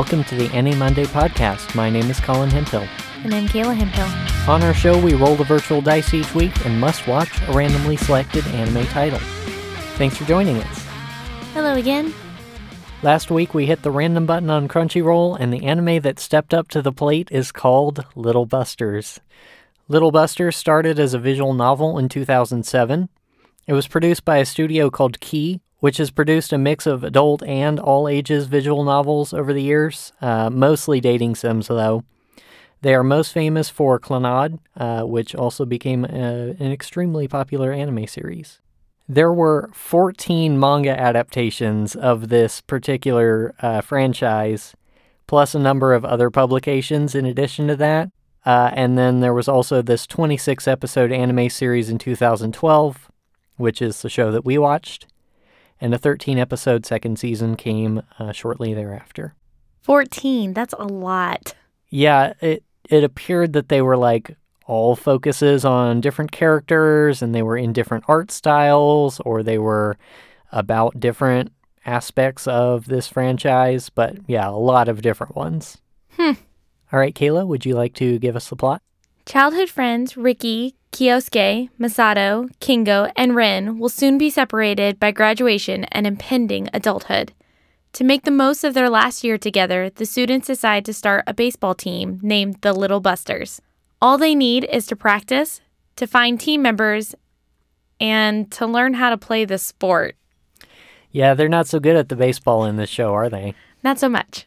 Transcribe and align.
welcome 0.00 0.24
to 0.24 0.34
the 0.34 0.50
Any 0.56 0.74
Monday 0.74 1.04
podcast. 1.04 1.74
My 1.74 1.90
name 1.90 2.10
is 2.10 2.18
Colin 2.20 2.48
Hempill. 2.48 2.88
And 3.22 3.34
I'm 3.34 3.46
Kayla 3.46 3.78
Hempill. 3.78 4.48
On 4.48 4.62
our 4.62 4.72
show, 4.72 4.98
we 4.98 5.12
roll 5.12 5.36
the 5.36 5.44
virtual 5.44 5.82
dice 5.82 6.14
each 6.14 6.34
week 6.34 6.64
and 6.64 6.80
must 6.80 7.06
watch 7.06 7.28
a 7.46 7.52
randomly 7.52 7.98
selected 7.98 8.46
anime 8.46 8.86
title. 8.86 9.18
Thanks 9.98 10.16
for 10.16 10.24
joining 10.24 10.56
us. 10.56 10.86
Hello 11.52 11.74
again. 11.74 12.14
Last 13.02 13.30
week, 13.30 13.52
we 13.52 13.66
hit 13.66 13.82
the 13.82 13.90
random 13.90 14.24
button 14.24 14.48
on 14.48 14.68
Crunchyroll, 14.68 15.36
and 15.38 15.52
the 15.52 15.66
anime 15.66 16.00
that 16.00 16.18
stepped 16.18 16.54
up 16.54 16.68
to 16.68 16.80
the 16.80 16.92
plate 16.92 17.28
is 17.30 17.52
called 17.52 18.06
Little 18.14 18.46
Busters. 18.46 19.20
Little 19.86 20.12
Busters 20.12 20.56
started 20.56 20.98
as 20.98 21.12
a 21.12 21.18
visual 21.18 21.52
novel 21.52 21.98
in 21.98 22.08
2007. 22.08 23.10
It 23.66 23.74
was 23.74 23.86
produced 23.86 24.24
by 24.24 24.38
a 24.38 24.46
studio 24.46 24.88
called 24.88 25.20
Key, 25.20 25.60
which 25.80 25.96
has 25.96 26.10
produced 26.10 26.52
a 26.52 26.58
mix 26.58 26.86
of 26.86 27.02
adult 27.02 27.42
and 27.42 27.80
all 27.80 28.06
ages 28.06 28.46
visual 28.46 28.84
novels 28.84 29.32
over 29.32 29.52
the 29.52 29.62
years, 29.62 30.12
uh, 30.20 30.48
mostly 30.50 31.00
dating 31.00 31.34
sims, 31.34 31.68
though. 31.68 32.04
They 32.82 32.94
are 32.94 33.02
most 33.02 33.32
famous 33.32 33.68
for 33.68 33.98
Clannad, 33.98 34.58
uh, 34.76 35.02
which 35.02 35.34
also 35.34 35.64
became 35.64 36.04
a, 36.04 36.56
an 36.58 36.72
extremely 36.72 37.28
popular 37.28 37.72
anime 37.72 38.06
series. 38.06 38.60
There 39.08 39.32
were 39.32 39.70
14 39.74 40.58
manga 40.58 40.98
adaptations 40.98 41.96
of 41.96 42.28
this 42.28 42.60
particular 42.60 43.54
uh, 43.60 43.80
franchise, 43.80 44.74
plus 45.26 45.54
a 45.54 45.58
number 45.58 45.92
of 45.92 46.04
other 46.04 46.30
publications 46.30 47.14
in 47.14 47.26
addition 47.26 47.66
to 47.68 47.76
that. 47.76 48.10
Uh, 48.46 48.70
and 48.72 48.96
then 48.96 49.20
there 49.20 49.34
was 49.34 49.48
also 49.48 49.82
this 49.82 50.06
26 50.06 50.66
episode 50.66 51.12
anime 51.12 51.50
series 51.50 51.90
in 51.90 51.98
2012, 51.98 53.10
which 53.56 53.82
is 53.82 54.00
the 54.00 54.08
show 54.08 54.30
that 54.32 54.44
we 54.44 54.56
watched 54.56 55.06
and 55.80 55.94
a 55.94 55.98
13 55.98 56.38
episode 56.38 56.84
second 56.84 57.18
season 57.18 57.56
came 57.56 58.02
uh, 58.18 58.32
shortly 58.32 58.74
thereafter. 58.74 59.34
14, 59.82 60.52
that's 60.52 60.74
a 60.78 60.84
lot. 60.84 61.54
Yeah, 61.88 62.34
it 62.40 62.62
it 62.88 63.04
appeared 63.04 63.52
that 63.52 63.68
they 63.68 63.82
were 63.82 63.96
like 63.96 64.36
all 64.66 64.94
focuses 64.94 65.64
on 65.64 66.00
different 66.00 66.32
characters 66.32 67.22
and 67.22 67.34
they 67.34 67.42
were 67.42 67.56
in 67.56 67.72
different 67.72 68.04
art 68.06 68.30
styles 68.30 69.20
or 69.20 69.42
they 69.42 69.58
were 69.58 69.96
about 70.52 71.00
different 71.00 71.52
aspects 71.86 72.46
of 72.46 72.86
this 72.86 73.08
franchise, 73.08 73.90
but 73.90 74.16
yeah, 74.26 74.48
a 74.48 74.52
lot 74.52 74.88
of 74.88 75.02
different 75.02 75.34
ones. 75.34 75.78
Hmm. 76.12 76.32
All 76.92 76.98
right, 76.98 77.14
Kayla, 77.14 77.46
would 77.46 77.64
you 77.64 77.74
like 77.74 77.94
to 77.94 78.18
give 78.18 78.36
us 78.36 78.48
the 78.48 78.56
plot? 78.56 78.82
Childhood 79.26 79.70
friends 79.70 80.16
Riki, 80.16 80.76
Kyousuke, 80.92 81.70
Masato, 81.78 82.50
Kengo, 82.60 83.10
and 83.16 83.36
Rin 83.36 83.78
will 83.78 83.88
soon 83.88 84.18
be 84.18 84.28
separated 84.28 84.98
by 84.98 85.12
graduation 85.12 85.84
and 85.84 86.06
impending 86.06 86.68
adulthood. 86.74 87.32
To 87.94 88.04
make 88.04 88.24
the 88.24 88.30
most 88.30 88.64
of 88.64 88.74
their 88.74 88.90
last 88.90 89.24
year 89.24 89.38
together, 89.38 89.90
the 89.90 90.06
students 90.06 90.46
decide 90.46 90.84
to 90.84 90.92
start 90.92 91.24
a 91.26 91.34
baseball 91.34 91.74
team 91.74 92.18
named 92.22 92.56
the 92.60 92.72
Little 92.72 93.00
Busters. 93.00 93.60
All 94.00 94.18
they 94.18 94.34
need 94.34 94.64
is 94.64 94.86
to 94.86 94.96
practice, 94.96 95.60
to 95.96 96.06
find 96.06 96.38
team 96.38 96.62
members, 96.62 97.14
and 98.00 98.50
to 98.52 98.66
learn 98.66 98.94
how 98.94 99.10
to 99.10 99.18
play 99.18 99.44
the 99.44 99.58
sport. 99.58 100.16
Yeah, 101.10 101.34
they're 101.34 101.48
not 101.48 101.66
so 101.66 101.80
good 101.80 101.96
at 101.96 102.08
the 102.08 102.16
baseball 102.16 102.64
in 102.64 102.76
this 102.76 102.90
show, 102.90 103.12
are 103.12 103.28
they? 103.28 103.54
Not 103.82 103.98
so 103.98 104.08
much. 104.08 104.46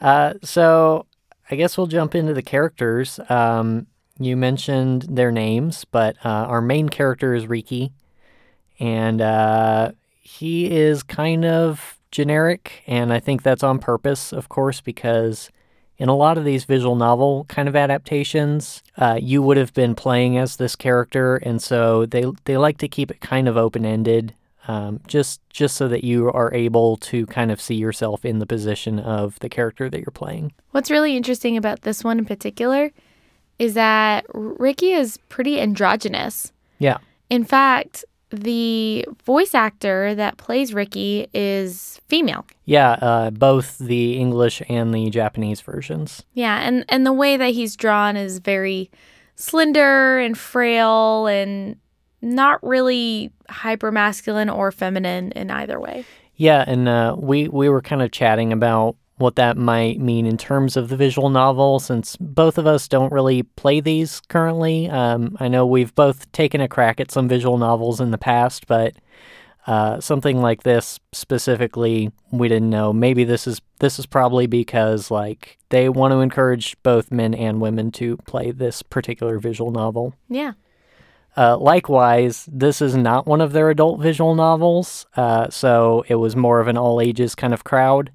Uh, 0.00 0.34
so 0.42 1.06
I 1.50 1.56
guess 1.56 1.76
we'll 1.76 1.88
jump 1.88 2.14
into 2.14 2.34
the 2.34 2.42
characters. 2.42 3.18
Um, 3.28 3.86
you 4.18 4.36
mentioned 4.36 5.02
their 5.02 5.32
names, 5.32 5.84
but 5.84 6.16
uh, 6.24 6.28
our 6.28 6.60
main 6.60 6.88
character 6.88 7.34
is 7.34 7.46
Riki, 7.46 7.92
and 8.78 9.20
uh, 9.20 9.92
he 10.20 10.70
is 10.70 11.02
kind 11.02 11.44
of 11.44 11.98
generic, 12.10 12.82
and 12.86 13.12
I 13.12 13.18
think 13.20 13.42
that's 13.42 13.62
on 13.62 13.78
purpose, 13.78 14.32
of 14.32 14.48
course, 14.48 14.80
because 14.80 15.50
in 15.98 16.08
a 16.08 16.16
lot 16.16 16.38
of 16.38 16.44
these 16.44 16.64
visual 16.64 16.96
novel 16.96 17.44
kind 17.48 17.68
of 17.68 17.76
adaptations, 17.76 18.82
uh, 18.96 19.18
you 19.20 19.42
would 19.42 19.56
have 19.56 19.74
been 19.74 19.94
playing 19.94 20.38
as 20.38 20.56
this 20.56 20.76
character, 20.76 21.36
and 21.36 21.60
so 21.60 22.06
they 22.06 22.24
they 22.44 22.56
like 22.56 22.78
to 22.78 22.88
keep 22.88 23.10
it 23.10 23.20
kind 23.20 23.48
of 23.48 23.56
open 23.56 23.84
ended. 23.84 24.34
Um, 24.66 25.00
just 25.06 25.40
just 25.50 25.76
so 25.76 25.88
that 25.88 26.04
you 26.04 26.30
are 26.30 26.52
able 26.54 26.96
to 26.96 27.26
kind 27.26 27.50
of 27.50 27.60
see 27.60 27.74
yourself 27.74 28.24
in 28.24 28.38
the 28.38 28.46
position 28.46 28.98
of 28.98 29.38
the 29.40 29.50
character 29.50 29.90
that 29.90 29.98
you're 29.98 30.06
playing. 30.06 30.52
What's 30.70 30.90
really 30.90 31.18
interesting 31.18 31.56
about 31.58 31.82
this 31.82 32.02
one 32.02 32.18
in 32.18 32.24
particular 32.24 32.90
is 33.58 33.74
that 33.74 34.24
Riki 34.32 34.92
is 34.92 35.18
pretty 35.28 35.60
androgynous. 35.60 36.52
Yeah. 36.78 36.98
In 37.30 37.44
fact, 37.44 38.04
the 38.30 39.06
voice 39.24 39.54
actor 39.54 40.14
that 40.14 40.36
plays 40.36 40.74
Riki 40.74 41.28
is 41.32 42.00
female. 42.08 42.44
Yeah, 42.64 42.92
uh, 42.92 43.30
both 43.30 43.78
the 43.78 44.18
English 44.18 44.62
and 44.68 44.92
the 44.92 45.10
Japanese 45.10 45.60
versions. 45.60 46.24
Yeah, 46.34 46.58
and 46.60 46.84
and 46.88 47.06
the 47.06 47.12
way 47.12 47.36
that 47.36 47.50
he's 47.50 47.76
drawn 47.76 48.16
is 48.16 48.38
very 48.38 48.90
slender 49.36 50.18
and 50.18 50.36
frail 50.36 51.26
and 51.26 51.76
not 52.22 52.62
really 52.62 53.30
hyper 53.48 53.92
masculine 53.92 54.48
or 54.48 54.72
feminine 54.72 55.32
in 55.32 55.50
either 55.50 55.78
way. 55.78 56.04
Yeah, 56.36 56.64
and 56.66 56.88
uh, 56.88 57.14
we 57.18 57.48
we 57.48 57.68
were 57.68 57.82
kind 57.82 58.02
of 58.02 58.10
chatting 58.10 58.52
about 58.52 58.96
what 59.16 59.36
that 59.36 59.56
might 59.56 60.00
mean 60.00 60.26
in 60.26 60.36
terms 60.36 60.76
of 60.76 60.88
the 60.88 60.96
visual 60.96 61.30
novel, 61.30 61.78
since 61.78 62.16
both 62.16 62.58
of 62.58 62.66
us 62.66 62.88
don't 62.88 63.12
really 63.12 63.42
play 63.42 63.80
these 63.80 64.20
currently. 64.28 64.90
Um, 64.90 65.36
I 65.38 65.48
know 65.48 65.64
we've 65.64 65.94
both 65.94 66.30
taken 66.32 66.60
a 66.60 66.68
crack 66.68 66.98
at 67.00 67.10
some 67.10 67.28
visual 67.28 67.56
novels 67.58 68.00
in 68.00 68.10
the 68.10 68.18
past, 68.18 68.66
but 68.66 68.94
uh, 69.66 70.00
something 70.00 70.42
like 70.42 70.62
this 70.62 70.98
specifically, 71.12 72.10
we 72.32 72.48
didn't 72.48 72.70
know. 72.70 72.92
Maybe 72.92 73.24
this 73.24 73.46
is 73.46 73.60
this 73.78 73.98
is 73.98 74.06
probably 74.06 74.46
because 74.46 75.10
like 75.10 75.58
they 75.70 75.88
want 75.88 76.12
to 76.12 76.20
encourage 76.20 76.76
both 76.82 77.10
men 77.10 77.34
and 77.34 77.60
women 77.60 77.90
to 77.92 78.16
play 78.18 78.50
this 78.50 78.82
particular 78.82 79.38
visual 79.38 79.70
novel. 79.70 80.14
Yeah. 80.28 80.52
Uh, 81.36 81.56
likewise, 81.56 82.48
this 82.52 82.80
is 82.80 82.94
not 82.94 83.26
one 83.26 83.40
of 83.40 83.52
their 83.52 83.70
adult 83.70 84.00
visual 84.00 84.34
novels, 84.36 85.06
uh, 85.16 85.48
so 85.50 86.04
it 86.08 86.14
was 86.14 86.36
more 86.36 86.60
of 86.60 86.68
an 86.68 86.76
all 86.76 87.00
ages 87.00 87.34
kind 87.34 87.52
of 87.52 87.64
crowd. 87.64 88.12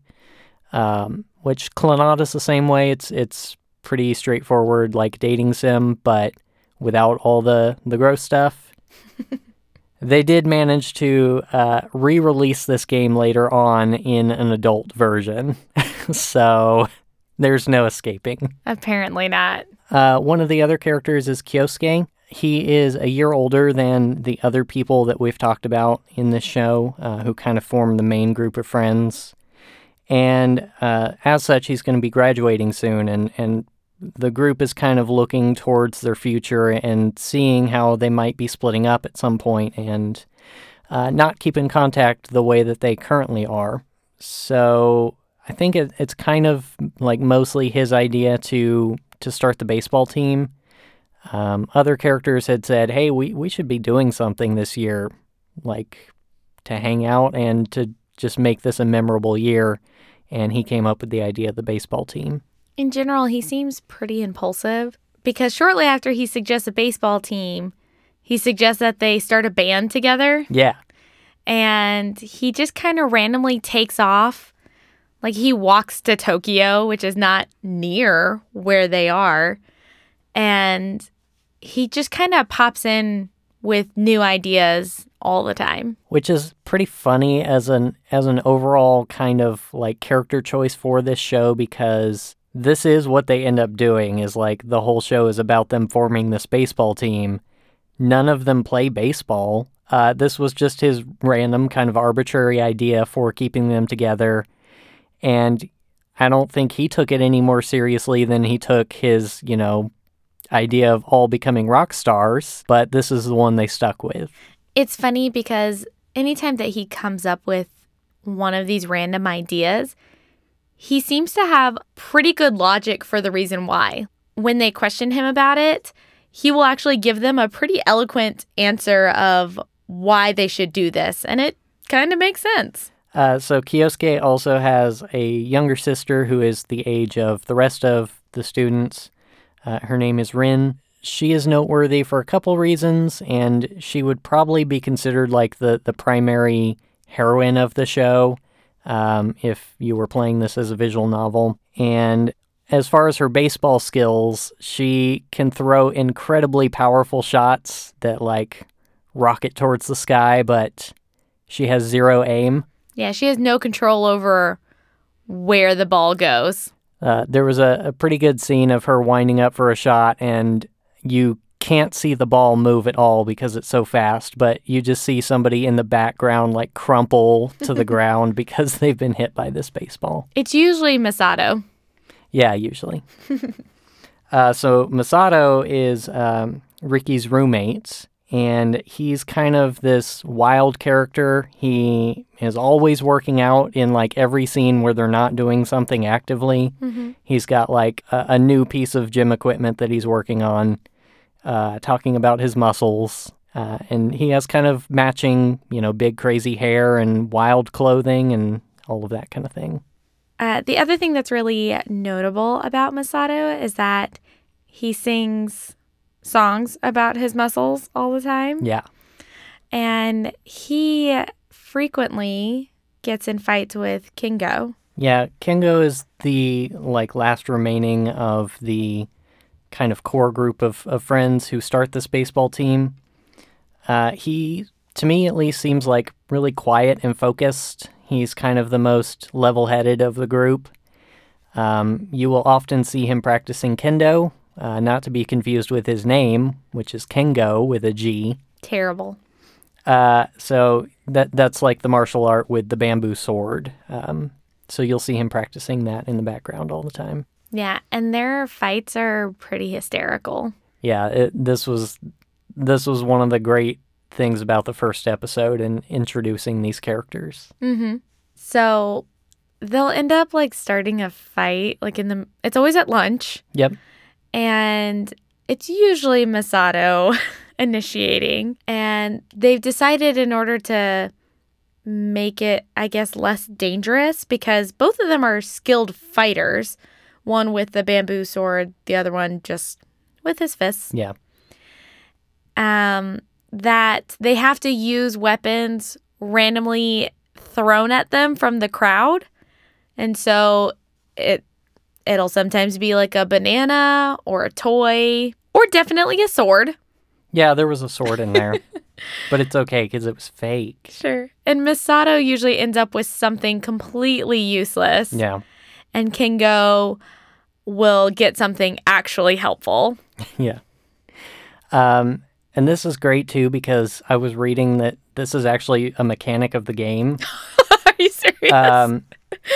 Um, 0.71 1.25
which 1.41 1.69
is 1.75 2.31
the 2.31 2.39
same 2.39 2.67
way. 2.67 2.91
It's 2.91 3.11
it's 3.11 3.57
pretty 3.81 4.13
straightforward, 4.13 4.95
like 4.95 5.19
dating 5.19 5.53
sim, 5.53 5.95
but 6.03 6.33
without 6.79 7.19
all 7.21 7.41
the 7.41 7.77
the 7.85 7.97
gross 7.97 8.21
stuff. 8.21 8.71
they 10.01 10.23
did 10.23 10.47
manage 10.47 10.93
to 10.95 11.41
uh, 11.51 11.81
re-release 11.93 12.65
this 12.65 12.85
game 12.85 13.15
later 13.15 13.51
on 13.53 13.93
in 13.93 14.31
an 14.31 14.51
adult 14.51 14.93
version, 14.93 15.57
so 16.11 16.87
there's 17.37 17.67
no 17.67 17.85
escaping. 17.85 18.55
Apparently 18.65 19.27
not. 19.27 19.65
Uh, 19.91 20.19
one 20.19 20.39
of 20.39 20.49
the 20.49 20.61
other 20.61 20.77
characters 20.77 21.27
is 21.27 21.41
Kyousuke. 21.41 22.07
He 22.27 22.75
is 22.75 22.95
a 22.95 23.09
year 23.09 23.31
older 23.31 23.73
than 23.73 24.21
the 24.21 24.39
other 24.43 24.63
people 24.63 25.05
that 25.05 25.19
we've 25.19 25.37
talked 25.37 25.65
about 25.65 26.03
in 26.15 26.29
this 26.29 26.43
show, 26.43 26.95
uh, 26.99 27.23
who 27.23 27.33
kind 27.33 27.57
of 27.57 27.63
form 27.63 27.97
the 27.97 28.03
main 28.03 28.33
group 28.33 28.55
of 28.55 28.67
friends. 28.67 29.33
And 30.09 30.71
uh, 30.81 31.13
as 31.23 31.43
such, 31.43 31.67
he's 31.67 31.83
going 31.83 31.95
to 31.95 32.01
be 32.01 32.09
graduating 32.09 32.73
soon, 32.73 33.07
and, 33.07 33.31
and 33.37 33.65
the 34.01 34.31
group 34.31 34.61
is 34.61 34.73
kind 34.73 34.97
of 34.97 35.09
looking 35.09 35.55
towards 35.55 36.01
their 36.01 36.15
future 36.15 36.69
and 36.69 37.17
seeing 37.19 37.67
how 37.67 37.95
they 37.95 38.09
might 38.09 38.37
be 38.37 38.47
splitting 38.47 38.87
up 38.87 39.05
at 39.05 39.17
some 39.17 39.37
point 39.37 39.77
and 39.77 40.25
uh, 40.89 41.09
not 41.09 41.39
keep 41.39 41.57
in 41.57 41.67
contact 41.67 42.31
the 42.31 42.43
way 42.43 42.63
that 42.63 42.79
they 42.79 42.95
currently 42.95 43.45
are. 43.45 43.83
So 44.19 45.15
I 45.47 45.53
think 45.53 45.75
it, 45.75 45.91
it's 45.97 46.13
kind 46.13 46.47
of 46.47 46.75
like 46.99 47.19
mostly 47.19 47.69
his 47.69 47.93
idea 47.93 48.37
to 48.37 48.97
to 49.19 49.31
start 49.31 49.59
the 49.59 49.65
baseball 49.65 50.05
team. 50.05 50.49
Um, 51.33 51.67
other 51.73 51.97
characters 51.97 52.47
had 52.47 52.65
said, 52.65 52.89
"Hey, 52.89 53.11
we 53.11 53.33
we 53.33 53.49
should 53.49 53.67
be 53.67 53.79
doing 53.79 54.11
something 54.11 54.55
this 54.55 54.77
year, 54.77 55.11
like 55.63 56.09
to 56.65 56.77
hang 56.77 57.05
out 57.05 57.35
and 57.35 57.69
to 57.71 57.93
just 58.19 58.37
make 58.37 58.61
this 58.61 58.79
a 58.79 58.85
memorable 58.85 59.37
year." 59.37 59.79
and 60.31 60.53
he 60.53 60.63
came 60.63 60.85
up 60.85 61.01
with 61.01 61.09
the 61.09 61.21
idea 61.21 61.49
of 61.49 61.55
the 61.55 61.63
baseball 61.63 62.05
team. 62.05 62.41
In 62.77 62.91
general, 62.91 63.25
he 63.25 63.41
seems 63.41 63.81
pretty 63.81 64.21
impulsive 64.21 64.97
because 65.23 65.53
shortly 65.53 65.85
after 65.85 66.11
he 66.11 66.25
suggests 66.25 66.67
a 66.67 66.71
baseball 66.71 67.19
team, 67.19 67.73
he 68.21 68.37
suggests 68.37 68.79
that 68.79 68.99
they 68.99 69.19
start 69.19 69.45
a 69.45 69.49
band 69.49 69.91
together. 69.91 70.45
Yeah. 70.49 70.75
And 71.45 72.19
he 72.19 72.51
just 72.51 72.75
kind 72.75 72.99
of 72.99 73.11
randomly 73.11 73.59
takes 73.59 73.99
off. 73.99 74.53
Like 75.21 75.33
he 75.33 75.51
walks 75.51 75.99
to 76.01 76.15
Tokyo, 76.15 76.87
which 76.87 77.03
is 77.03 77.17
not 77.17 77.47
near 77.63 78.41
where 78.53 78.87
they 78.87 79.09
are. 79.09 79.59
And 80.35 81.09
he 81.59 81.87
just 81.87 82.11
kind 82.11 82.33
of 82.33 82.47
pops 82.47 82.85
in 82.85 83.29
with 83.61 83.87
new 83.97 84.21
ideas 84.21 85.05
all 85.21 85.43
the 85.43 85.53
time. 85.53 85.97
Which 86.07 86.29
is 86.29 86.53
pretty 86.65 86.85
funny 86.85 87.43
as 87.43 87.69
an 87.69 87.97
as 88.11 88.25
an 88.25 88.41
overall 88.45 89.05
kind 89.07 89.41
of 89.41 89.67
like 89.73 89.99
character 89.99 90.41
choice 90.41 90.75
for 90.75 91.01
this 91.01 91.19
show 91.19 91.55
because 91.55 92.35
this 92.53 92.85
is 92.85 93.07
what 93.07 93.27
they 93.27 93.45
end 93.45 93.59
up 93.59 93.75
doing 93.75 94.19
is 94.19 94.35
like 94.35 94.67
the 94.67 94.81
whole 94.81 95.01
show 95.01 95.27
is 95.27 95.39
about 95.39 95.69
them 95.69 95.87
forming 95.87 96.29
this 96.29 96.45
baseball 96.45 96.95
team. 96.95 97.41
None 97.97 98.29
of 98.29 98.45
them 98.45 98.63
play 98.63 98.89
baseball. 98.89 99.69
Uh, 99.91 100.13
this 100.13 100.39
was 100.39 100.53
just 100.53 100.81
his 100.81 101.03
random 101.21 101.67
kind 101.67 101.89
of 101.89 101.97
arbitrary 101.97 102.61
idea 102.61 103.05
for 103.05 103.33
keeping 103.33 103.69
them 103.69 103.87
together. 103.87 104.45
And 105.21 105.67
I 106.19 106.29
don't 106.29 106.51
think 106.51 106.73
he 106.73 106.87
took 106.87 107.11
it 107.11 107.21
any 107.21 107.41
more 107.41 107.61
seriously 107.61 108.25
than 108.25 108.43
he 108.43 108.57
took 108.57 108.93
his, 108.93 109.41
you 109.43 109.57
know, 109.57 109.91
idea 110.51 110.93
of 110.93 111.03
all 111.05 111.27
becoming 111.27 111.67
rock 111.67 111.93
stars, 111.93 112.63
but 112.67 112.91
this 112.91 113.11
is 113.11 113.25
the 113.25 113.35
one 113.35 113.55
they 113.55 113.67
stuck 113.67 114.03
with. 114.03 114.31
It's 114.79 114.95
funny 114.95 115.29
because 115.29 115.85
anytime 116.15 116.55
that 116.55 116.69
he 116.69 116.85
comes 116.85 117.25
up 117.25 117.45
with 117.45 117.67
one 118.23 118.53
of 118.53 118.65
these 118.65 118.87
random 118.87 119.27
ideas, 119.27 119.93
he 120.77 121.01
seems 121.01 121.33
to 121.33 121.41
have 121.41 121.77
pretty 121.95 122.31
good 122.31 122.55
logic 122.55 123.03
for 123.03 123.19
the 123.19 123.29
reason 123.29 123.67
why. 123.67 124.05
When 124.35 124.57
they 124.57 124.71
question 124.71 125.11
him 125.11 125.25
about 125.25 125.57
it, 125.57 125.91
he 126.31 126.49
will 126.49 126.63
actually 126.63 126.95
give 126.95 127.19
them 127.19 127.37
a 127.37 127.49
pretty 127.49 127.81
eloquent 127.85 128.45
answer 128.57 129.09
of 129.09 129.59
why 129.87 130.31
they 130.31 130.47
should 130.47 130.71
do 130.71 130.89
this, 130.89 131.25
and 131.25 131.41
it 131.41 131.57
kind 131.89 132.13
of 132.13 132.19
makes 132.19 132.39
sense. 132.39 132.93
Uh, 133.13 133.37
so 133.37 133.59
Kyousuke 133.59 134.21
also 134.21 134.59
has 134.59 135.03
a 135.11 135.27
younger 135.27 135.75
sister 135.75 136.23
who 136.23 136.41
is 136.41 136.63
the 136.63 136.87
age 136.87 137.17
of 137.17 137.45
the 137.47 137.55
rest 137.55 137.83
of 137.83 138.21
the 138.31 138.45
students. 138.45 139.11
Uh, 139.65 139.79
her 139.81 139.97
name 139.97 140.19
is 140.19 140.33
Rin. 140.33 140.79
She 141.01 141.31
is 141.31 141.47
noteworthy 141.47 142.03
for 142.03 142.19
a 142.19 142.25
couple 142.25 142.57
reasons, 142.57 143.21
and 143.25 143.75
she 143.79 144.03
would 144.03 144.23
probably 144.23 144.63
be 144.63 144.81
considered 144.81 145.29
like 145.29 145.57
the, 145.57 145.81
the 145.83 145.93
primary 145.93 146.77
heroine 147.07 147.57
of 147.57 147.73
the 147.73 147.85
show 147.85 148.37
um, 148.85 149.35
if 149.41 149.75
you 149.79 149.95
were 149.95 150.07
playing 150.07 150.39
this 150.39 150.57
as 150.57 150.71
a 150.71 150.75
visual 150.75 151.07
novel. 151.07 151.57
And 151.77 152.33
as 152.69 152.87
far 152.87 153.07
as 153.07 153.17
her 153.17 153.29
baseball 153.29 153.79
skills, 153.79 154.51
she 154.59 155.25
can 155.31 155.51
throw 155.51 155.89
incredibly 155.89 156.69
powerful 156.69 157.21
shots 157.21 157.93
that 158.01 158.21
like 158.21 158.67
rocket 159.13 159.55
towards 159.55 159.87
the 159.87 159.95
sky, 159.95 160.43
but 160.43 160.91
she 161.47 161.67
has 161.67 161.83
zero 161.83 162.23
aim. 162.23 162.65
Yeah, 162.93 163.11
she 163.11 163.27
has 163.27 163.37
no 163.37 163.57
control 163.57 164.05
over 164.05 164.59
where 165.27 165.75
the 165.75 165.85
ball 165.85 166.15
goes. 166.15 166.71
Uh, 167.01 167.25
there 167.29 167.45
was 167.45 167.59
a, 167.59 167.81
a 167.85 167.93
pretty 167.93 168.17
good 168.17 168.41
scene 168.41 168.71
of 168.71 168.85
her 168.85 169.01
winding 169.01 169.39
up 169.39 169.53
for 169.53 169.71
a 169.71 169.75
shot, 169.75 170.17
and 170.19 170.67
you 171.03 171.37
can't 171.59 171.93
see 171.93 172.13
the 172.13 172.25
ball 172.25 172.55
move 172.55 172.87
at 172.87 172.97
all 172.97 173.25
because 173.25 173.55
it's 173.55 173.67
so 173.67 173.83
fast, 173.83 174.37
but 174.37 174.61
you 174.65 174.81
just 174.81 175.03
see 175.03 175.21
somebody 175.21 175.65
in 175.65 175.75
the 175.75 175.83
background 175.83 176.53
like 176.53 176.73
crumple 176.73 177.49
to 177.59 177.73
the 177.73 177.85
ground 177.93 178.35
because 178.35 178.77
they've 178.77 178.97
been 178.97 179.13
hit 179.13 179.33
by 179.33 179.49
this 179.49 179.69
baseball. 179.69 180.27
It's 180.35 180.53
usually 180.53 180.97
Masato. 180.97 181.63
Yeah, 182.31 182.53
usually. 182.53 183.03
uh, 184.31 184.53
so 184.53 184.87
Masato 184.87 185.67
is 185.67 186.07
um, 186.09 186.61
Riki's 186.81 187.27
roommate, 187.27 188.07
and 188.31 188.81
he's 188.85 189.23
kind 189.23 189.55
of 189.55 189.81
this 189.81 190.23
wild 190.23 190.77
character. 190.77 191.49
He 191.55 192.25
is 192.39 192.55
always 192.55 193.01
working 193.01 193.41
out 193.41 193.75
in 193.75 193.91
like 193.91 194.17
every 194.17 194.45
scene 194.45 194.81
where 194.81 194.93
they're 194.93 195.07
not 195.07 195.35
doing 195.35 195.65
something 195.65 196.05
actively. 196.05 196.71
Mm-hmm. 196.81 197.11
He's 197.23 197.45
got 197.45 197.69
like 197.69 198.03
a, 198.11 198.25
a, 198.29 198.39
new 198.39 198.65
piece 198.65 198.93
of 198.93 199.09
gym 199.09 199.31
equipment 199.31 199.79
that 199.79 199.89
he's 199.89 200.05
working 200.05 200.43
on, 200.43 200.79
uh, 201.43 201.79
talking 201.79 202.15
about 202.15 202.39
his 202.39 202.55
muscles. 202.55 203.31
Uh, 203.55 203.79
and 203.89 204.13
he 204.13 204.29
has 204.29 204.45
kind 204.45 204.67
of 204.67 204.87
matching, 204.91 205.59
you 205.71 205.81
know, 205.81 205.91
big 205.91 206.15
crazy 206.15 206.55
hair 206.55 206.99
and 206.99 207.33
wild 207.33 207.71
clothing 207.71 208.31
and 208.31 208.61
all 208.87 209.03
of 209.03 209.09
that 209.09 209.31
kind 209.31 209.45
of 209.45 209.51
thing. 209.51 209.83
Uh, 210.37 210.61
the 210.61 210.77
other 210.77 210.97
thing 210.97 211.13
that's 211.13 211.31
really 211.31 211.77
notable 211.87 212.61
about 212.61 212.93
Masato 212.93 213.59
is 213.59 213.73
that 213.73 214.19
he 214.67 214.93
sings 214.93 215.75
songs 216.29 216.77
about 216.83 217.15
his 217.15 217.35
muscles 217.35 217.89
all 217.95 218.13
the 218.13 218.21
time. 218.21 218.63
Yeah. 218.65 218.83
And 219.71 220.31
he 220.43 221.23
frequently 221.49 222.71
gets 223.01 223.27
in 223.27 223.39
fights 223.39 223.75
with 223.75 224.15
Kengo. 224.15 224.75
Yeah, 224.95 225.27
Kengo 225.39 225.83
is 225.83 226.05
the 226.23 226.71
like 226.73 227.15
last 227.15 227.47
remaining 227.47 228.09
of 228.09 228.57
the 228.61 229.07
kind 229.71 229.91
of 229.91 230.03
core 230.03 230.31
group 230.31 230.61
of, 230.61 230.85
of 230.87 231.03
friends 231.03 231.47
who 231.47 231.61
start 231.61 231.91
this 231.91 232.07
baseball 232.07 232.49
team. 232.49 232.95
Uh, 233.87 234.11
he, 234.11 234.65
to 234.95 235.05
me 235.05 235.27
at 235.27 235.35
least, 235.35 235.61
seems 235.61 235.87
like 235.87 236.13
really 236.29 236.51
quiet 236.51 236.99
and 237.03 237.17
focused. 237.17 237.89
He's 238.05 238.33
kind 238.33 238.59
of 238.59 238.71
the 238.71 238.79
most 238.79 239.29
level 239.33 239.67
headed 239.67 240.01
of 240.01 240.15
the 240.15 240.27
group. 240.27 240.69
Um, 241.55 242.07
you 242.11 242.29
will 242.29 242.43
often 242.43 242.83
see 242.83 243.05
him 243.05 243.21
practicing 243.21 243.77
kendo, 243.77 244.31
uh, 244.59 244.79
not 244.79 245.01
to 245.03 245.09
be 245.09 245.25
confused 245.25 245.71
with 245.71 245.85
his 245.85 246.05
name, 246.05 246.57
which 246.71 246.93
is 246.93 247.05
Kengo 247.05 247.65
with 247.65 247.83
a 247.83 247.93
G. 247.93 248.37
Terrible. 248.61 249.17
Uh, 249.85 250.27
so 250.37 250.87
that 251.07 251.31
that's 251.31 251.61
like 251.61 251.81
the 251.81 251.89
martial 251.89 252.25
art 252.25 252.49
with 252.49 252.69
the 252.69 252.77
bamboo 252.77 253.15
sword. 253.15 253.71
Um, 253.87 254.31
so 254.67 254.83
you'll 254.83 254.99
see 254.99 255.15
him 255.15 255.29
practicing 255.29 255.85
that 255.85 256.07
in 256.07 256.17
the 256.17 256.23
background 256.23 256.71
all 256.71 256.83
the 256.83 256.91
time. 256.91 257.25
Yeah, 257.51 257.79
and 257.91 258.13
their 258.13 258.45
fights 258.45 258.95
are 258.95 259.33
pretty 259.39 259.71
hysterical. 259.71 260.53
Yeah, 260.81 261.07
it, 261.07 261.31
this 261.33 261.65
was 261.65 261.97
this 262.55 262.85
was 262.85 263.03
one 263.03 263.21
of 263.21 263.29
the 263.29 263.39
great 263.39 263.79
things 264.11 264.41
about 264.41 264.65
the 264.65 264.73
first 264.73 265.07
episode 265.07 265.61
and 265.61 265.83
introducing 265.89 266.61
these 266.61 266.79
characters. 266.79 267.47
Mm-hmm. 267.61 267.97
So 268.35 269.05
they'll 269.59 269.89
end 269.89 270.11
up 270.11 270.33
like 270.33 270.53
starting 270.53 271.01
a 271.01 271.09
fight, 271.09 271.77
like 271.81 271.97
in 271.97 272.09
the. 272.09 272.27
It's 272.43 272.57
always 272.57 272.75
at 272.75 272.89
lunch. 272.89 273.43
Yep. 273.53 273.73
And 274.33 275.13
it's 275.47 275.69
usually 275.69 276.25
Masato 276.25 277.17
initiating, 277.59 278.57
and 278.67 279.21
they've 279.35 279.61
decided 279.61 280.17
in 280.17 280.31
order 280.31 280.59
to 280.59 281.11
make 281.85 282.41
it, 282.41 282.65
I 282.77 282.87
guess, 282.87 283.15
less 283.15 283.47
dangerous 283.47 284.23
because 284.23 284.71
both 284.71 284.99
of 284.99 285.07
them 285.07 285.23
are 285.23 285.41
skilled 285.41 285.95
fighters. 285.95 286.77
One 287.23 287.51
with 287.51 287.71
the 287.71 287.83
bamboo 287.83 288.25
sword, 288.25 288.73
the 288.85 288.95
other 288.95 289.11
one 289.11 289.41
just 289.43 289.79
with 290.23 290.39
his 290.39 290.55
fists. 290.55 290.91
Yeah. 290.93 291.13
Um, 292.55 293.21
that 293.51 294.15
they 294.19 294.35
have 294.35 294.59
to 294.61 294.69
use 294.69 295.17
weapons 295.17 295.97
randomly 296.19 297.09
thrown 297.35 297.91
at 297.91 298.11
them 298.11 298.35
from 298.35 298.59
the 298.59 298.69
crowd. 298.69 299.25
And 299.97 300.17
so 300.17 300.73
it 301.17 301.43
it'll 302.05 302.29
sometimes 302.29 302.77
be 302.77 302.95
like 302.95 303.15
a 303.15 303.25
banana 303.25 304.17
or 304.25 304.45
a 304.45 304.51
toy 304.51 305.33
or 305.53 305.65
definitely 305.67 306.21
a 306.21 306.27
sword. 306.27 306.75
Yeah, 307.31 307.53
there 307.53 307.67
was 307.67 307.81
a 307.81 307.89
sword 307.89 308.19
in 308.19 308.33
there. 308.33 308.55
but 309.29 309.39
it's 309.39 309.55
okay 309.55 309.83
because 309.83 310.05
it 310.05 310.15
was 310.15 310.29
fake. 310.29 310.87
Sure. 310.89 311.29
And 311.45 311.61
Masato 311.61 312.23
usually 312.23 312.57
ends 312.57 312.77
up 312.77 312.93
with 312.93 313.07
something 313.07 313.61
completely 313.61 314.39
useless. 314.39 315.13
Yeah. 315.13 315.41
And 315.93 316.13
Kengo 316.13 316.99
will 317.65 318.09
get 318.09 318.37
something 318.37 318.79
actually 318.87 319.35
helpful. 319.35 319.97
yeah. 320.37 320.59
Um, 321.71 322.23
and 322.55 322.67
this 322.67 322.85
is 322.85 322.97
great 322.97 323.27
too 323.27 323.49
because 323.49 324.01
I 324.09 324.17
was 324.17 324.35
reading 324.35 324.77
that 324.77 324.97
this 325.15 325.35
is 325.35 325.45
actually 325.45 325.93
a 325.97 326.03
mechanic 326.03 326.53
of 326.55 326.65
the 326.65 326.73
game. 326.73 327.17
Are 327.85 327.93
you 327.99 328.09
serious? 328.09 328.51
Um, 328.53 329.05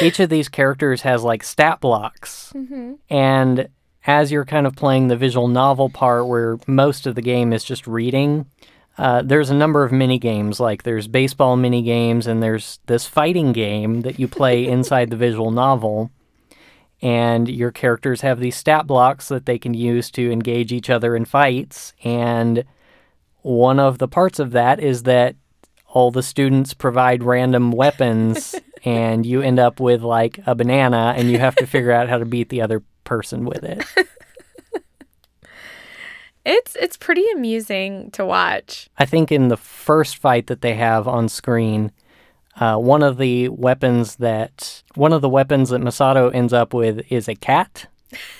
each 0.02 0.20
of 0.20 0.30
these 0.30 0.50
characters 0.50 1.02
has 1.02 1.24
like 1.24 1.44
stat 1.44 1.80
blocks. 1.80 2.52
mm-hmm. 2.56 2.94
And 3.10 3.70
as 4.06 4.32
you're 4.32 4.46
kind 4.46 4.68
of 4.68 4.75
playing 4.75 5.08
the 5.08 5.18
visual 5.18 5.48
novel 5.48 5.90
part 5.90 6.28
where 6.28 6.60
most 6.68 7.08
of 7.08 7.16
the 7.16 7.22
game 7.22 7.54
is 7.54 7.63
just 7.63 7.88
reading, 7.88 8.46
uh, 8.98 9.22
there's 9.24 9.50
a 9.50 9.56
number 9.56 9.84
of 9.84 9.92
mini 9.92 10.20
games. 10.20 10.60
Like 10.60 10.84
there's 10.84 11.08
baseball 11.08 11.56
mini 11.56 11.82
games, 11.82 12.28
and 12.28 12.44
there's 12.44 12.80
this 12.86 13.08
fighting 13.08 13.54
game 13.54 14.02
that 14.02 14.20
you 14.20 14.28
play 14.28 14.68
inside 14.68 15.10
the 15.10 15.16
visual 15.16 15.52
novel. 15.52 16.12
And 17.02 17.50
your 17.50 17.72
characters 17.72 18.22
have 18.22 18.40
these 18.40 18.56
stat 18.56 18.88
blocks 18.88 19.28
that 19.28 19.46
they 19.46 19.60
can 19.60 19.74
use 19.74 20.10
to 20.12 20.32
engage 20.32 20.72
each 20.72 20.90
other 20.90 21.18
in 21.18 21.25
fights. 21.25 21.92
And 22.06 22.63
one 23.42 23.78
of 23.78 23.98
the 23.98 24.08
parts 24.08 24.40
of 24.40 24.52
that 24.52 24.80
is 24.80 25.04
that 25.04 25.36
all 25.88 26.12
the 26.12 26.24
students 26.24 26.74
provide 26.74 27.24
random 27.24 27.72
weapons, 27.72 28.56
and 28.84 29.25
you 29.25 29.42
end 29.42 29.60
up 29.60 29.80
with 29.80 30.02
like 30.02 30.40
a 30.46 30.56
banana, 30.56 31.13
and 31.18 31.30
you 31.30 31.40
have 31.40 31.56
to 31.56 31.68
figure 31.68 31.92
out 31.92 32.10
how 32.10 32.18
to 32.18 32.25
beat 32.25 32.50
the 32.50 32.62
other 32.62 32.82
person 33.04 33.46
with 33.46 33.63
it. 33.63 33.84
It's 36.46 36.75
it's 36.75 36.98
pretty 36.98 37.25
amusing 37.32 38.12
to 38.12 38.25
watch. 38.25 38.90
I 38.98 39.06
think 39.06 39.32
in 39.32 39.48
the 39.48 39.58
first 39.58 40.18
fight 40.18 40.48
that 40.48 40.62
they 40.62 40.74
have 40.75 41.08
on 41.08 41.30
screen, 41.30 41.92
uh, 42.60 42.75
one 42.78 43.02
of 43.02 43.18
the 43.18 43.50
weapons 43.50 44.18
that 44.18 44.84
one 44.96 45.13
of 45.13 45.22
the 45.22 45.30
weapons 45.30 45.70
that 45.70 45.82
Masato 45.82 46.34
ends 46.34 46.52
up 46.52 46.74
with 46.74 47.06
is 47.10 47.30
a 47.30 47.36
cat, 47.36 47.88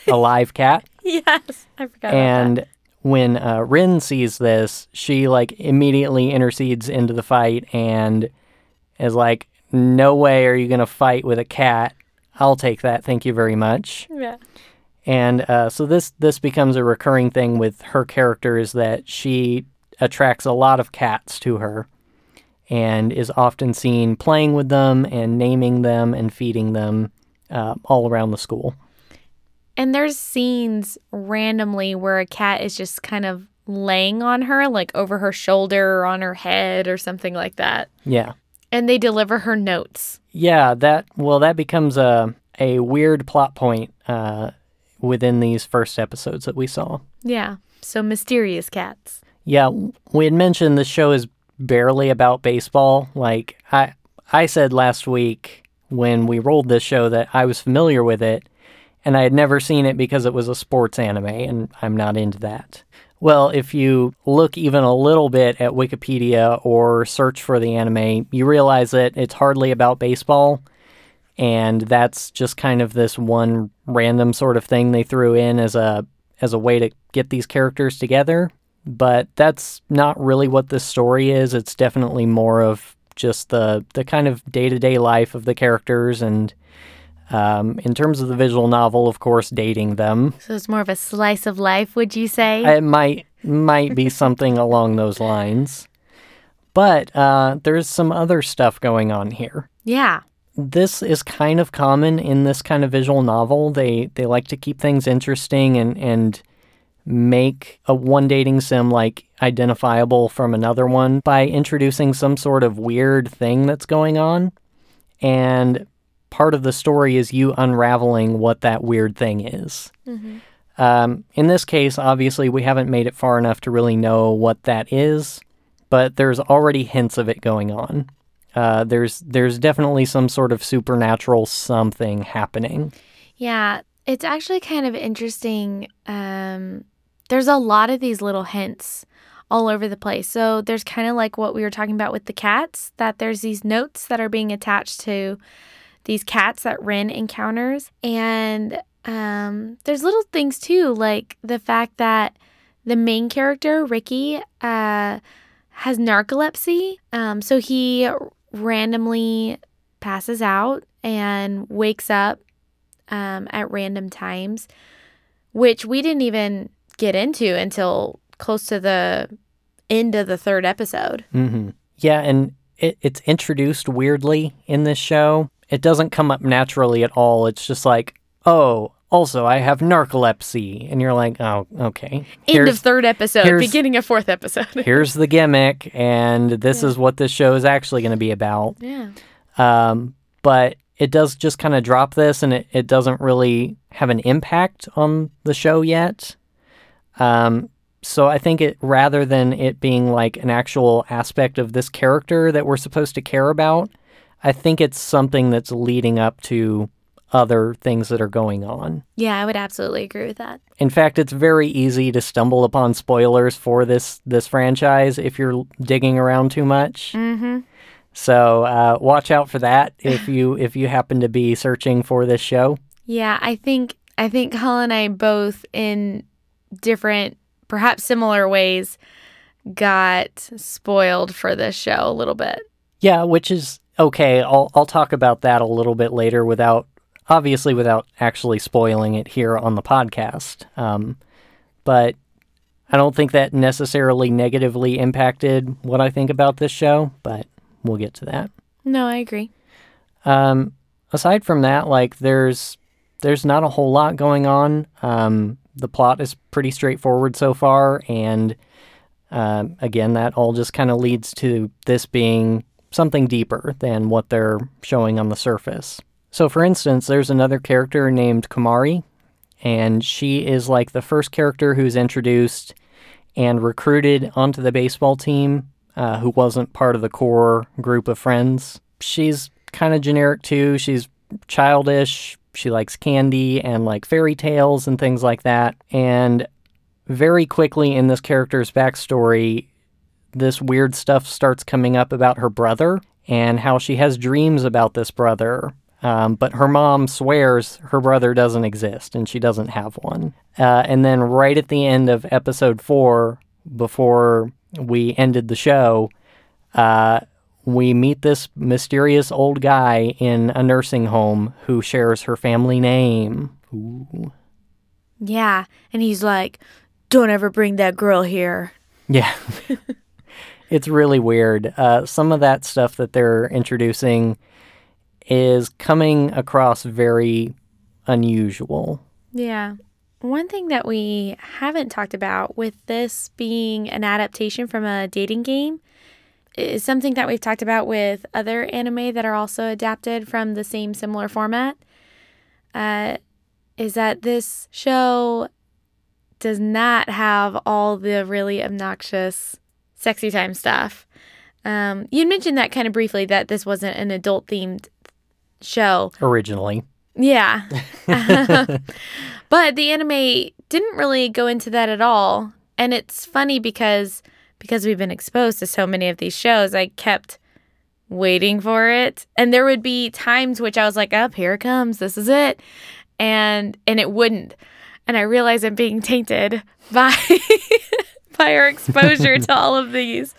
a 0.08 0.18
live 0.18 0.54
cat. 0.54 0.88
yes, 1.04 1.66
I 1.78 1.88
forgot. 1.88 2.14
And 2.14 2.66
when 3.04 3.38
uh, 3.38 3.60
Rin 3.60 4.02
sees 4.02 4.38
this, 4.38 4.90
she 4.92 5.30
like 5.30 5.54
immediately 5.54 6.32
intercedes 6.32 6.90
into 6.90 7.14
the 7.14 7.24
fight 7.24 7.74
and 7.74 8.30
is 9.00 9.16
like, 9.16 9.48
"No 9.74 10.16
way 10.16 10.48
are 10.48 10.56
you 10.56 10.70
gonna 10.70 10.86
fight 10.86 11.26
with 11.26 11.40
a 11.40 11.44
cat. 11.44 11.94
I'll 12.36 12.56
take 12.56 12.82
that. 12.82 13.04
Thank 13.04 13.26
you 13.26 13.34
very 13.34 13.56
much." 13.56 14.08
Yeah. 14.10 14.38
And 15.06 15.42
uh, 15.50 15.70
so 15.70 15.86
this 15.86 16.14
this 16.20 16.40
becomes 16.40 16.78
a 16.78 16.84
recurring 16.84 17.30
thing 17.32 17.58
with 17.58 17.82
her 17.82 18.06
character 18.06 18.58
is 18.58 18.72
that 18.72 19.10
she 19.10 19.66
attracts 20.00 20.46
a 20.46 20.54
lot 20.54 20.80
of 20.80 20.94
cats 20.94 21.40
to 21.42 21.58
her, 21.58 21.88
and 22.70 23.12
is 23.12 23.32
often 23.36 23.74
seen 23.74 24.16
playing 24.16 24.54
with 24.54 24.70
them 24.70 25.06
and 25.12 25.38
naming 25.38 25.82
them 25.82 26.14
and 26.14 26.34
feeding 26.34 26.72
them. 26.72 27.12
uh, 27.50 27.76
all 27.86 28.10
around 28.10 28.32
the 28.32 28.38
school. 28.38 28.74
And 29.78 29.94
there's 29.94 30.18
scenes 30.18 30.98
randomly 31.12 31.94
where 31.94 32.20
a 32.20 32.26
cat 32.26 32.62
is 32.62 32.76
just 32.76 33.04
kind 33.04 33.26
of 33.26 33.48
laying 33.68 34.24
on 34.24 34.44
her, 34.44 34.68
like 34.68 34.92
over 34.96 35.20
her 35.20 35.32
shoulder 35.32 36.00
or 36.00 36.06
on 36.06 36.22
her 36.22 36.34
head 36.34 36.88
or 36.88 36.98
something 36.98 37.34
like 37.36 37.58
that. 37.58 37.90
Yeah. 38.06 38.34
And 38.74 38.90
they 38.90 38.98
deliver 38.98 39.40
her 39.40 39.56
notes. 39.56 40.20
Yeah, 40.32 40.74
that 40.74 41.06
well, 41.16 41.40
that 41.40 41.56
becomes 41.56 41.96
a 41.96 42.34
a 42.60 42.80
weird 42.80 43.28
plot 43.28 43.54
point 43.54 43.94
uh, 44.08 44.52
within 45.00 45.40
these 45.40 45.64
first 45.64 46.00
episodes 46.00 46.46
that 46.46 46.56
we 46.56 46.66
saw. 46.66 47.00
Yeah. 47.22 47.58
So 47.82 48.02
mysterious 48.02 48.70
cats. 48.70 49.22
Yeah, 49.46 49.70
we 50.12 50.26
had 50.26 50.34
mentioned 50.34 50.78
the 50.78 50.84
show 50.84 51.12
is 51.12 51.28
barely 51.60 52.10
about 52.10 52.42
baseball. 52.42 53.10
Like 53.14 53.62
I 53.72 53.94
I 54.32 54.48
said 54.48 54.74
last 54.74 55.06
week 55.06 55.64
when 55.90 56.26
we 56.26 56.40
rolled 56.40 56.68
this 56.68 56.82
show 56.82 57.10
that 57.10 57.30
I 57.34 57.46
was 57.46 57.62
familiar 57.62 58.04
with 58.04 58.24
it 58.24 58.50
and 59.06 59.16
I 59.16 59.22
had 59.22 59.34
never 59.34 59.60
seen 59.60 59.86
it 59.86 59.98
because 59.98 60.26
it 60.26 60.34
was 60.34 60.48
a 60.48 60.56
sports 60.56 60.98
anime 60.98 61.28
and 61.28 61.70
I'm 61.82 61.96
not 61.96 62.18
into 62.18 62.40
that. 62.40 62.84
Well, 63.24 63.52
if 63.52 63.74
you 63.74 64.14
look 64.26 64.58
even 64.58 64.84
a 64.84 64.94
little 64.94 65.30
bit 65.30 65.62
at 65.62 65.72
Wikipedia 65.72 66.60
or 66.66 67.06
search 67.06 67.42
for 67.42 67.58
the 67.58 67.78
anime, 67.78 68.28
you 68.32 68.46
realize 68.46 68.92
that 68.92 69.16
it's 69.16 69.36
hardly 69.36 69.72
about 69.72 69.98
baseball. 69.98 70.62
And 71.38 71.80
that's 71.80 72.32
just 72.32 72.58
kind 72.58 72.82
of 72.82 72.92
this 72.92 73.18
one 73.18 73.70
random 73.86 74.34
sort 74.34 74.58
of 74.58 74.66
thing 74.66 74.92
they 74.92 75.04
threw 75.04 75.36
in 75.36 75.58
as 75.58 75.74
a 75.74 76.06
as 76.42 76.52
a 76.52 76.60
way 76.60 76.80
to 76.80 76.90
get 77.14 77.30
these 77.30 77.46
characters 77.46 77.98
together. 77.98 78.52
But 78.86 79.30
that's 79.38 79.82
not 79.90 80.20
really 80.20 80.50
what 80.50 80.68
this 80.68 80.84
story 80.84 81.32
is. 81.32 81.54
It's 81.54 81.76
definitely 81.76 82.26
more 82.26 82.62
of 82.62 82.94
just 83.16 83.52
the 83.52 83.86
the 83.94 84.04
kind 84.04 84.28
of 84.28 84.44
day 84.52 84.68
to 84.68 84.80
day 84.80 84.98
life 84.98 85.34
of 85.34 85.46
the 85.46 85.56
characters 85.56 86.22
and 86.22 86.54
um, 87.30 87.80
in 87.80 87.94
terms 87.94 88.22
of 88.22 88.28
the 88.28 88.36
visual 88.36 88.68
novel, 88.68 89.08
of 89.08 89.20
course, 89.20 89.50
dating 89.50 89.96
them. 89.96 90.34
So 90.40 90.54
it's 90.56 90.70
more 90.70 90.82
of 90.82 90.90
a 90.90 90.96
slice 90.96 91.46
of 91.46 91.60
life, 91.60 91.96
would 91.96 92.16
you 92.16 92.28
say? 92.28 92.64
It 92.78 92.82
might 92.84 93.26
might 93.44 93.94
be 93.96 94.10
something 94.10 94.58
along 94.58 94.96
those 94.96 95.20
lines. 95.20 95.88
But 96.74 97.16
uh, 97.16 97.58
there's 97.64 97.88
some 97.88 98.12
other 98.12 98.42
stuff 98.42 98.80
going 98.80 99.12
on 99.12 99.32
here. 99.32 99.70
yeah. 99.84 100.22
This 100.56 101.02
is 101.02 101.24
kind 101.24 101.60
of 101.60 101.72
common 101.72 102.20
in 102.20 102.44
this 102.44 102.62
kind 102.62 102.84
of 102.84 102.92
visual 102.92 103.24
novel. 103.24 103.72
They 103.72 104.12
they 104.14 104.28
like 104.28 104.48
to 104.50 104.58
keep 104.58 104.80
things 104.80 105.08
interesting 105.08 105.78
and 105.78 105.98
and 105.98 106.40
make 107.08 107.80
a 107.88 107.96
one 107.96 108.28
dating 108.28 108.62
sim 108.62 108.92
like 108.92 109.26
identifiable 109.42 110.30
from 110.30 110.54
another 110.54 110.86
one 110.86 111.22
by 111.24 111.48
introducing 111.48 112.14
some 112.14 112.38
sort 112.38 112.64
of 112.64 112.78
weird 112.78 113.28
thing 113.30 113.66
that's 113.66 113.88
going 113.88 114.20
on. 114.20 114.52
And 115.22 115.88
part 116.34 116.56
of 116.56 116.64
the 116.64 116.74
story 116.74 117.16
is 117.16 117.32
you 117.32 117.54
unraveling 117.60 118.40
what 118.40 118.62
that 118.62 118.84
weird 118.84 119.16
thing 119.16 119.48
is. 119.48 119.92
Um, 120.80 121.26
in 121.36 121.46
this 121.46 121.64
case, 121.64 122.00
obviously, 122.00 122.50
we 122.50 122.64
haven't 122.64 122.90
made 122.90 123.06
it 123.06 123.14
far 123.14 123.38
enough 123.38 123.62
to 123.62 123.72
really 123.72 123.96
know 123.96 124.32
what 124.32 124.64
that 124.64 124.92
is, 124.92 125.40
but 125.92 126.16
there's 126.16 126.40
already 126.40 126.86
hints 126.86 127.20
of 127.20 127.30
it 127.30 127.40
going 127.40 127.70
on. 127.70 128.10
Uh, 128.56 128.84
there's 128.84 129.20
there's 129.20 129.60
definitely 129.60 130.06
some 130.06 130.28
sort 130.28 130.52
of 130.52 130.64
supernatural 130.64 131.46
something 131.46 132.24
happening. 132.24 132.92
Yeah, 133.38 133.82
it's 134.08 134.26
actually 134.26 134.60
kind 134.60 134.88
of 134.88 134.96
interesting. 134.96 135.88
Um, 136.08 136.84
there's 137.30 137.48
a 137.48 137.58
lot 137.58 137.92
of 137.92 138.00
these 138.00 138.24
little 138.24 138.46
hints 138.46 139.06
all 139.52 139.68
over 139.68 139.88
the 139.88 139.98
place. 139.98 140.28
So 140.28 140.62
there's 140.62 140.84
kind 140.84 141.08
of 141.08 141.16
like 141.16 141.38
what 141.38 141.54
we 141.54 141.62
were 141.62 141.70
talking 141.70 141.94
about 141.94 142.12
with 142.12 142.26
the 142.26 142.34
cats, 142.34 142.92
that 142.98 143.20
there's 143.20 143.42
these 143.42 143.64
notes 143.64 144.08
that 144.08 144.20
are 144.20 144.30
being 144.30 144.52
attached 144.52 145.00
to 145.02 145.38
these 146.06 146.24
cats 146.24 146.64
that 146.64 146.82
Rin 146.82 147.10
encounters. 147.10 147.92
And 148.04 148.82
um, 149.06 149.78
there's 149.84 150.04
little 150.04 150.24
things 150.32 150.60
too, 150.60 150.94
like 150.94 151.38
the 151.42 151.60
fact 151.60 151.98
that 151.98 152.38
the 152.86 152.96
main 152.96 153.30
character, 153.30 153.86
Riki, 153.86 154.42
uh, 154.62 155.20
has 155.70 155.98
narcolepsy. 155.98 156.98
Um, 157.12 157.42
so 157.42 157.60
he 157.60 158.10
randomly 158.52 159.58
passes 160.00 160.42
out 160.42 160.84
and 161.04 161.70
wakes 161.70 162.10
up 162.10 162.40
um, 163.10 163.48
at 163.52 163.70
random 163.72 164.10
times, 164.10 164.68
which 165.52 165.86
we 165.86 166.02
didn't 166.02 166.22
even 166.22 166.70
get 166.98 167.16
into 167.16 167.56
until 167.58 168.20
close 168.38 168.66
to 168.66 168.80
the 168.80 169.30
end 169.90 170.16
of 170.16 170.28
the 170.28 170.38
third 170.38 170.66
episode. 170.66 171.26
hmm 171.32 171.70
Yeah, 171.98 172.22
and 172.22 172.54
it, 172.78 172.98
it's 173.02 173.22
introduced 173.26 173.88
weirdly 173.88 174.54
in 174.66 174.84
this 174.84 174.98
show. 174.98 175.50
It 175.74 175.82
doesn't 175.82 176.12
come 176.12 176.30
up 176.30 176.42
naturally 176.42 177.04
at 177.04 177.10
all. 177.14 177.48
It's 177.48 177.66
just 177.66 177.84
like, 177.84 178.14
oh, 178.46 178.92
also 179.10 179.48
I 179.48 179.58
have 179.58 179.80
narcolepsy, 179.80 180.88
and 180.92 181.02
you're 181.02 181.16
like, 181.16 181.42
oh, 181.42 181.66
okay. 181.80 182.28
End 182.48 182.68
of 182.70 182.78
third 182.78 183.06
episode, 183.06 183.58
beginning 183.58 183.96
of 183.96 184.06
fourth 184.06 184.30
episode. 184.30 184.68
here's 184.86 185.16
the 185.16 185.26
gimmick, 185.26 185.90
and 185.96 186.52
this 186.52 186.84
is 186.84 186.96
what 186.96 187.18
this 187.18 187.32
show 187.32 187.56
is 187.56 187.66
actually 187.66 188.04
going 188.04 188.12
to 188.12 188.18
be 188.18 188.30
about. 188.30 188.76
yeah. 188.82 189.14
Um, 189.58 190.14
but 190.44 190.76
it 191.00 191.10
does 191.10 191.36
just 191.36 191.58
kind 191.58 191.74
of 191.74 191.84
drop 191.84 192.14
this, 192.14 192.44
and 192.44 192.54
it, 192.54 192.68
it 192.72 192.86
doesn't 192.86 193.20
really 193.20 193.76
have 193.94 194.12
an 194.12 194.20
impact 194.20 194.88
on 194.96 195.32
the 195.44 195.56
show 195.56 195.82
yet. 195.82 196.36
Um, 197.18 197.70
so 198.04 198.28
I 198.28 198.38
think 198.38 198.62
it 198.62 198.78
rather 198.80 199.26
than 199.26 199.54
it 199.54 199.80
being 199.80 200.12
like 200.12 200.38
an 200.38 200.52
actual 200.52 201.04
aspect 201.10 201.58
of 201.58 201.74
this 201.74 201.90
character 201.90 202.52
that 202.52 202.68
we're 202.68 202.78
supposed 202.78 203.16
to 203.16 203.24
care 203.24 203.50
about, 203.50 203.90
I 204.44 204.52
think 204.52 204.82
it's 204.82 205.00
something 205.00 205.50
that's 205.50 205.72
leading 205.72 206.20
up 206.20 206.42
to 206.42 206.90
other 207.32 207.76
things 207.82 208.10
that 208.10 208.22
are 208.22 208.28
going 208.28 208.64
on. 208.64 209.04
Yeah, 209.16 209.40
I 209.40 209.46
would 209.46 209.56
absolutely 209.56 210.04
agree 210.04 210.28
with 210.28 210.38
that. 210.38 210.62
In 210.78 210.90
fact, 210.90 211.18
it's 211.18 211.34
very 211.34 211.68
easy 211.68 212.12
to 212.12 212.22
stumble 212.22 212.64
upon 212.64 212.94
spoilers 212.94 213.56
for 213.58 213.86
this 213.86 214.22
this 214.26 214.48
franchise 214.48 215.18
if 215.18 215.40
you're 215.40 215.66
digging 215.82 216.20
around 216.20 216.52
too 216.52 216.66
much. 216.66 217.14
Mm-hmm. 217.14 217.60
So 218.14 218.64
uh, 218.66 218.98
watch 219.02 219.32
out 219.32 219.50
for 219.50 219.60
that 219.60 219.94
if 220.00 220.28
you 220.28 220.56
if 220.58 220.76
you 220.76 220.88
happen 220.88 221.20
to 221.22 221.30
be 221.30 221.56
searching 221.56 222.04
for 222.04 222.26
this 222.26 222.42
show. 222.42 222.78
Yeah, 223.06 223.40
I 223.42 223.56
think 223.56 223.96
I 224.18 224.30
think 224.30 224.54
Colin 224.54 224.92
and 224.92 224.94
I 224.94 225.08
both 225.08 225.66
in 225.74 226.24
different, 226.82 227.38
perhaps 227.68 228.04
similar 228.04 228.48
ways, 228.48 228.98
got 229.74 230.38
spoiled 230.56 231.34
for 231.34 231.56
this 231.56 231.76
show 231.76 232.02
a 232.02 232.14
little 232.14 232.36
bit. 232.36 232.60
Yeah, 233.00 233.24
which 233.24 233.52
is 233.52 233.80
okay. 233.98 234.42
I'll 234.42 234.72
I'll 234.74 234.86
talk 234.86 235.14
about 235.14 235.42
that 235.42 235.62
a 235.62 235.66
little 235.66 235.96
bit 235.96 236.14
later 236.14 236.46
without 236.46 236.88
obviously 237.30 237.74
without 237.74 238.08
actually 238.20 238.60
spoiling 238.60 239.16
it 239.16 239.30
here 239.30 239.58
on 239.58 239.76
the 239.76 239.82
podcast. 239.82 240.66
Um, 240.78 241.18
but 241.84 242.16
I 242.90 242.98
don't 242.98 243.16
think 243.16 243.32
that 243.32 243.54
necessarily 243.54 244.30
negatively 244.30 245.00
impacted 245.00 245.76
what 245.84 246.02
I 246.02 246.10
think 246.10 246.30
about 246.30 246.58
this 246.58 246.72
show. 246.72 247.12
But 247.24 247.48
we'll 247.84 247.98
get 247.98 248.14
to 248.16 248.26
that. 248.26 248.52
No, 248.86 249.08
I 249.08 249.18
agree. 249.18 249.52
Um, 250.26 250.74
aside 251.12 251.46
from 251.46 251.62
that, 251.62 251.88
like 251.88 252.18
there's 252.18 252.78
there's 253.22 253.46
not 253.46 253.64
a 253.64 253.70
whole 253.70 253.92
lot 253.92 254.16
going 254.16 254.46
on. 254.46 254.88
Um, 255.02 255.58
the 255.76 255.88
plot 255.88 256.22
is 256.22 256.36
pretty 256.52 256.72
straightforward 256.72 257.36
so 257.36 257.54
far, 257.54 258.04
and 258.08 258.56
um, 259.32 259.76
again, 259.80 260.14
that 260.14 260.36
all 260.36 260.54
just 260.54 260.74
kind 260.74 260.92
of 260.92 261.00
leads 261.00 261.34
to 261.36 261.72
this 261.86 262.06
being 262.06 262.64
something 262.94 263.28
deeper 263.28 263.76
than 263.80 264.10
what 264.10 264.30
they're 264.30 264.60
showing 264.82 265.20
on 265.20 265.30
the 265.30 265.36
surface. 265.36 266.00
So, 266.32 266.50
for 266.50 266.64
instance, 266.64 267.08
there's 267.08 267.30
another 267.30 267.60
character 267.60 268.10
named 268.10 268.50
Komari, 268.50 269.04
and 269.62 270.04
she 270.04 270.46
is 270.46 270.68
like 270.70 270.92
the 270.92 271.02
first 271.02 271.32
character 271.32 271.76
who's 271.76 271.96
introduced 271.96 272.74
and 273.36 273.62
recruited 273.62 274.32
onto 274.36 274.62
the 274.62 274.72
baseball 274.72 275.16
team 275.16 275.70
uh, 275.96 276.20
who 276.20 276.32
wasn't 276.32 276.74
part 276.74 276.96
of 276.96 277.02
the 277.02 277.10
core 277.10 277.68
group 277.82 278.08
of 278.08 278.18
friends. 278.18 278.80
She's 279.00 279.50
kind 279.72 279.94
of 279.94 280.02
generic 280.02 280.42
too. 280.42 280.78
She's 280.78 281.08
childish. 281.48 282.38
She 282.56 282.70
likes 282.70 282.96
candy 282.96 283.62
and 283.62 283.86
like 283.86 284.06
fairy 284.06 284.36
tales 284.36 284.88
and 284.88 285.00
things 285.00 285.24
like 285.24 285.44
that. 285.44 285.76
And 285.92 286.48
very 287.08 287.46
quickly 287.46 287.94
in 287.96 288.08
this 288.08 288.22
character's 288.22 288.72
backstory, 288.72 289.68
this 290.34 290.62
weird 290.62 290.96
stuff 290.96 291.26
starts 291.28 291.64
coming 291.64 291.96
up 291.96 292.12
about 292.12 292.38
her 292.38 292.50
brother 292.50 293.00
and 293.28 293.60
how 293.60 293.78
she 293.78 293.96
has 293.98 294.18
dreams 294.18 294.64
about 294.64 294.94
this 294.94 295.12
brother. 295.12 295.74
Um, 296.02 296.36
but 296.36 296.54
her 296.54 296.68
mom 296.68 297.08
swears 297.08 297.78
her 297.78 298.02
brother 298.02 298.34
doesn't 298.34 298.66
exist 298.66 299.16
and 299.16 299.28
she 299.28 299.40
doesn't 299.40 299.70
have 299.70 299.96
one. 299.96 300.34
Uh, 300.60 300.84
and 300.86 301.06
then, 301.06 301.22
right 301.22 301.58
at 301.58 301.70
the 301.70 301.86
end 301.86 302.10
of 302.10 302.26
episode 302.30 302.82
four, 302.82 303.40
before 303.76 304.52
we 304.78 305.16
ended 305.18 305.48
the 305.48 305.56
show, 305.56 306.10
uh, 306.74 307.22
we 307.64 307.94
meet 307.94 308.22
this 308.22 308.50
mysterious 308.56 309.32
old 309.32 309.62
guy 309.62 310.14
in 310.20 310.50
a 310.50 310.62
nursing 310.62 311.06
home 311.06 311.54
who 311.68 311.82
shares 311.82 312.24
her 312.24 312.36
family 312.36 312.82
name. 312.82 313.58
Ooh. 313.74 314.34
Yeah, 315.20 315.64
and 315.94 316.02
he's 316.02 316.22
like, 316.22 316.60
"Don't 317.10 317.30
ever 317.30 317.50
bring 317.50 317.78
that 317.78 317.96
girl 317.96 318.24
here." 318.24 318.74
Yeah. 319.08 319.34
it's 320.74 320.88
really 320.88 321.20
weird. 321.20 321.72
Uh, 321.78 322.04
some 322.04 322.32
of 322.32 322.40
that 322.40 322.66
stuff 322.66 322.96
that 322.96 323.14
they're 323.14 323.46
introducing, 323.50 324.40
is 325.28 325.70
coming 325.70 326.34
across 326.34 326.82
very 326.82 327.54
unusual. 328.08 329.00
Yeah. 329.32 329.76
One 330.22 330.48
thing 330.48 330.70
that 330.70 330.88
we 330.88 331.36
haven't 331.38 331.90
talked 331.90 332.16
about 332.16 332.58
with 332.58 332.84
this 332.88 333.30
being 333.38 333.88
an 333.88 334.04
adaptation 334.04 334.68
from 334.68 334.84
a 334.84 335.08
dating 335.08 335.44
game 335.44 335.80
is 336.58 336.84
something 336.84 337.14
that 337.14 337.28
we've 337.28 337.40
talked 337.40 337.62
about 337.62 337.86
with 337.86 338.26
other 338.34 338.66
anime 338.66 339.14
that 339.14 339.26
are 339.26 339.36
also 339.36 339.68
adapted 339.68 340.28
from 340.28 340.56
the 340.56 340.64
same 340.64 340.96
similar 340.96 341.28
format. 341.28 341.78
Uh, 342.74 343.18
is 343.78 343.94
that 343.94 344.24
this 344.24 344.68
show 344.72 345.48
does 346.40 346.60
not 346.60 347.10
have 347.10 347.62
all 347.64 347.98
the 347.98 348.26
really 348.26 348.64
obnoxious 348.64 349.60
sexy 350.04 350.30
time 350.30 350.54
stuff. 350.54 351.08
Um, 351.66 352.08
you 352.12 352.28
mentioned 352.28 352.58
that 352.58 352.72
kind 352.72 352.88
of 352.88 352.94
briefly 352.94 353.26
that 353.26 353.48
this 353.48 353.66
wasn't 353.66 353.98
an 353.98 354.12
adult 354.12 354.48
themed 354.48 354.90
show 355.62 356.12
originally. 356.22 356.84
Yeah. 357.16 357.62
but 359.50 359.76
the 359.76 359.92
anime 359.92 360.50
didn't 360.70 360.98
really 360.98 361.30
go 361.30 361.48
into 361.48 361.70
that 361.70 361.90
at 361.90 362.02
all. 362.02 362.52
And 362.78 362.94
it's 362.94 363.26
funny 363.26 363.60
because 363.60 364.22
because 364.60 364.86
we've 364.86 364.98
been 364.98 365.12
exposed 365.12 365.60
to 365.60 365.68
so 365.68 365.86
many 365.86 366.08
of 366.10 366.18
these 366.18 366.36
shows, 366.36 366.74
I 366.74 366.88
kept 366.88 367.38
waiting 368.10 368.62
for 368.62 368.90
it. 368.90 369.26
And 369.38 369.54
there 369.54 369.66
would 369.66 369.84
be 369.84 370.10
times 370.10 370.62
which 370.62 370.78
I 370.78 370.86
was 370.86 370.96
like, 370.96 371.14
up, 371.14 371.32
oh, 371.34 371.36
here 371.36 371.54
it 371.54 371.60
comes. 371.60 372.00
This 372.00 372.18
is 372.18 372.30
it. 372.30 372.60
And 373.20 373.78
and 373.88 374.00
it 374.00 374.12
wouldn't. 374.12 374.56
And 375.06 375.18
I 375.18 375.22
realized 375.22 375.66
I'm 375.66 375.76
being 375.76 376.02
tainted 376.02 376.64
by 376.92 377.14
by 378.38 378.56
our 378.56 378.68
exposure 378.68 379.38
to 379.40 379.54
all 379.54 379.76
of 379.76 379.92
these. 379.92 380.34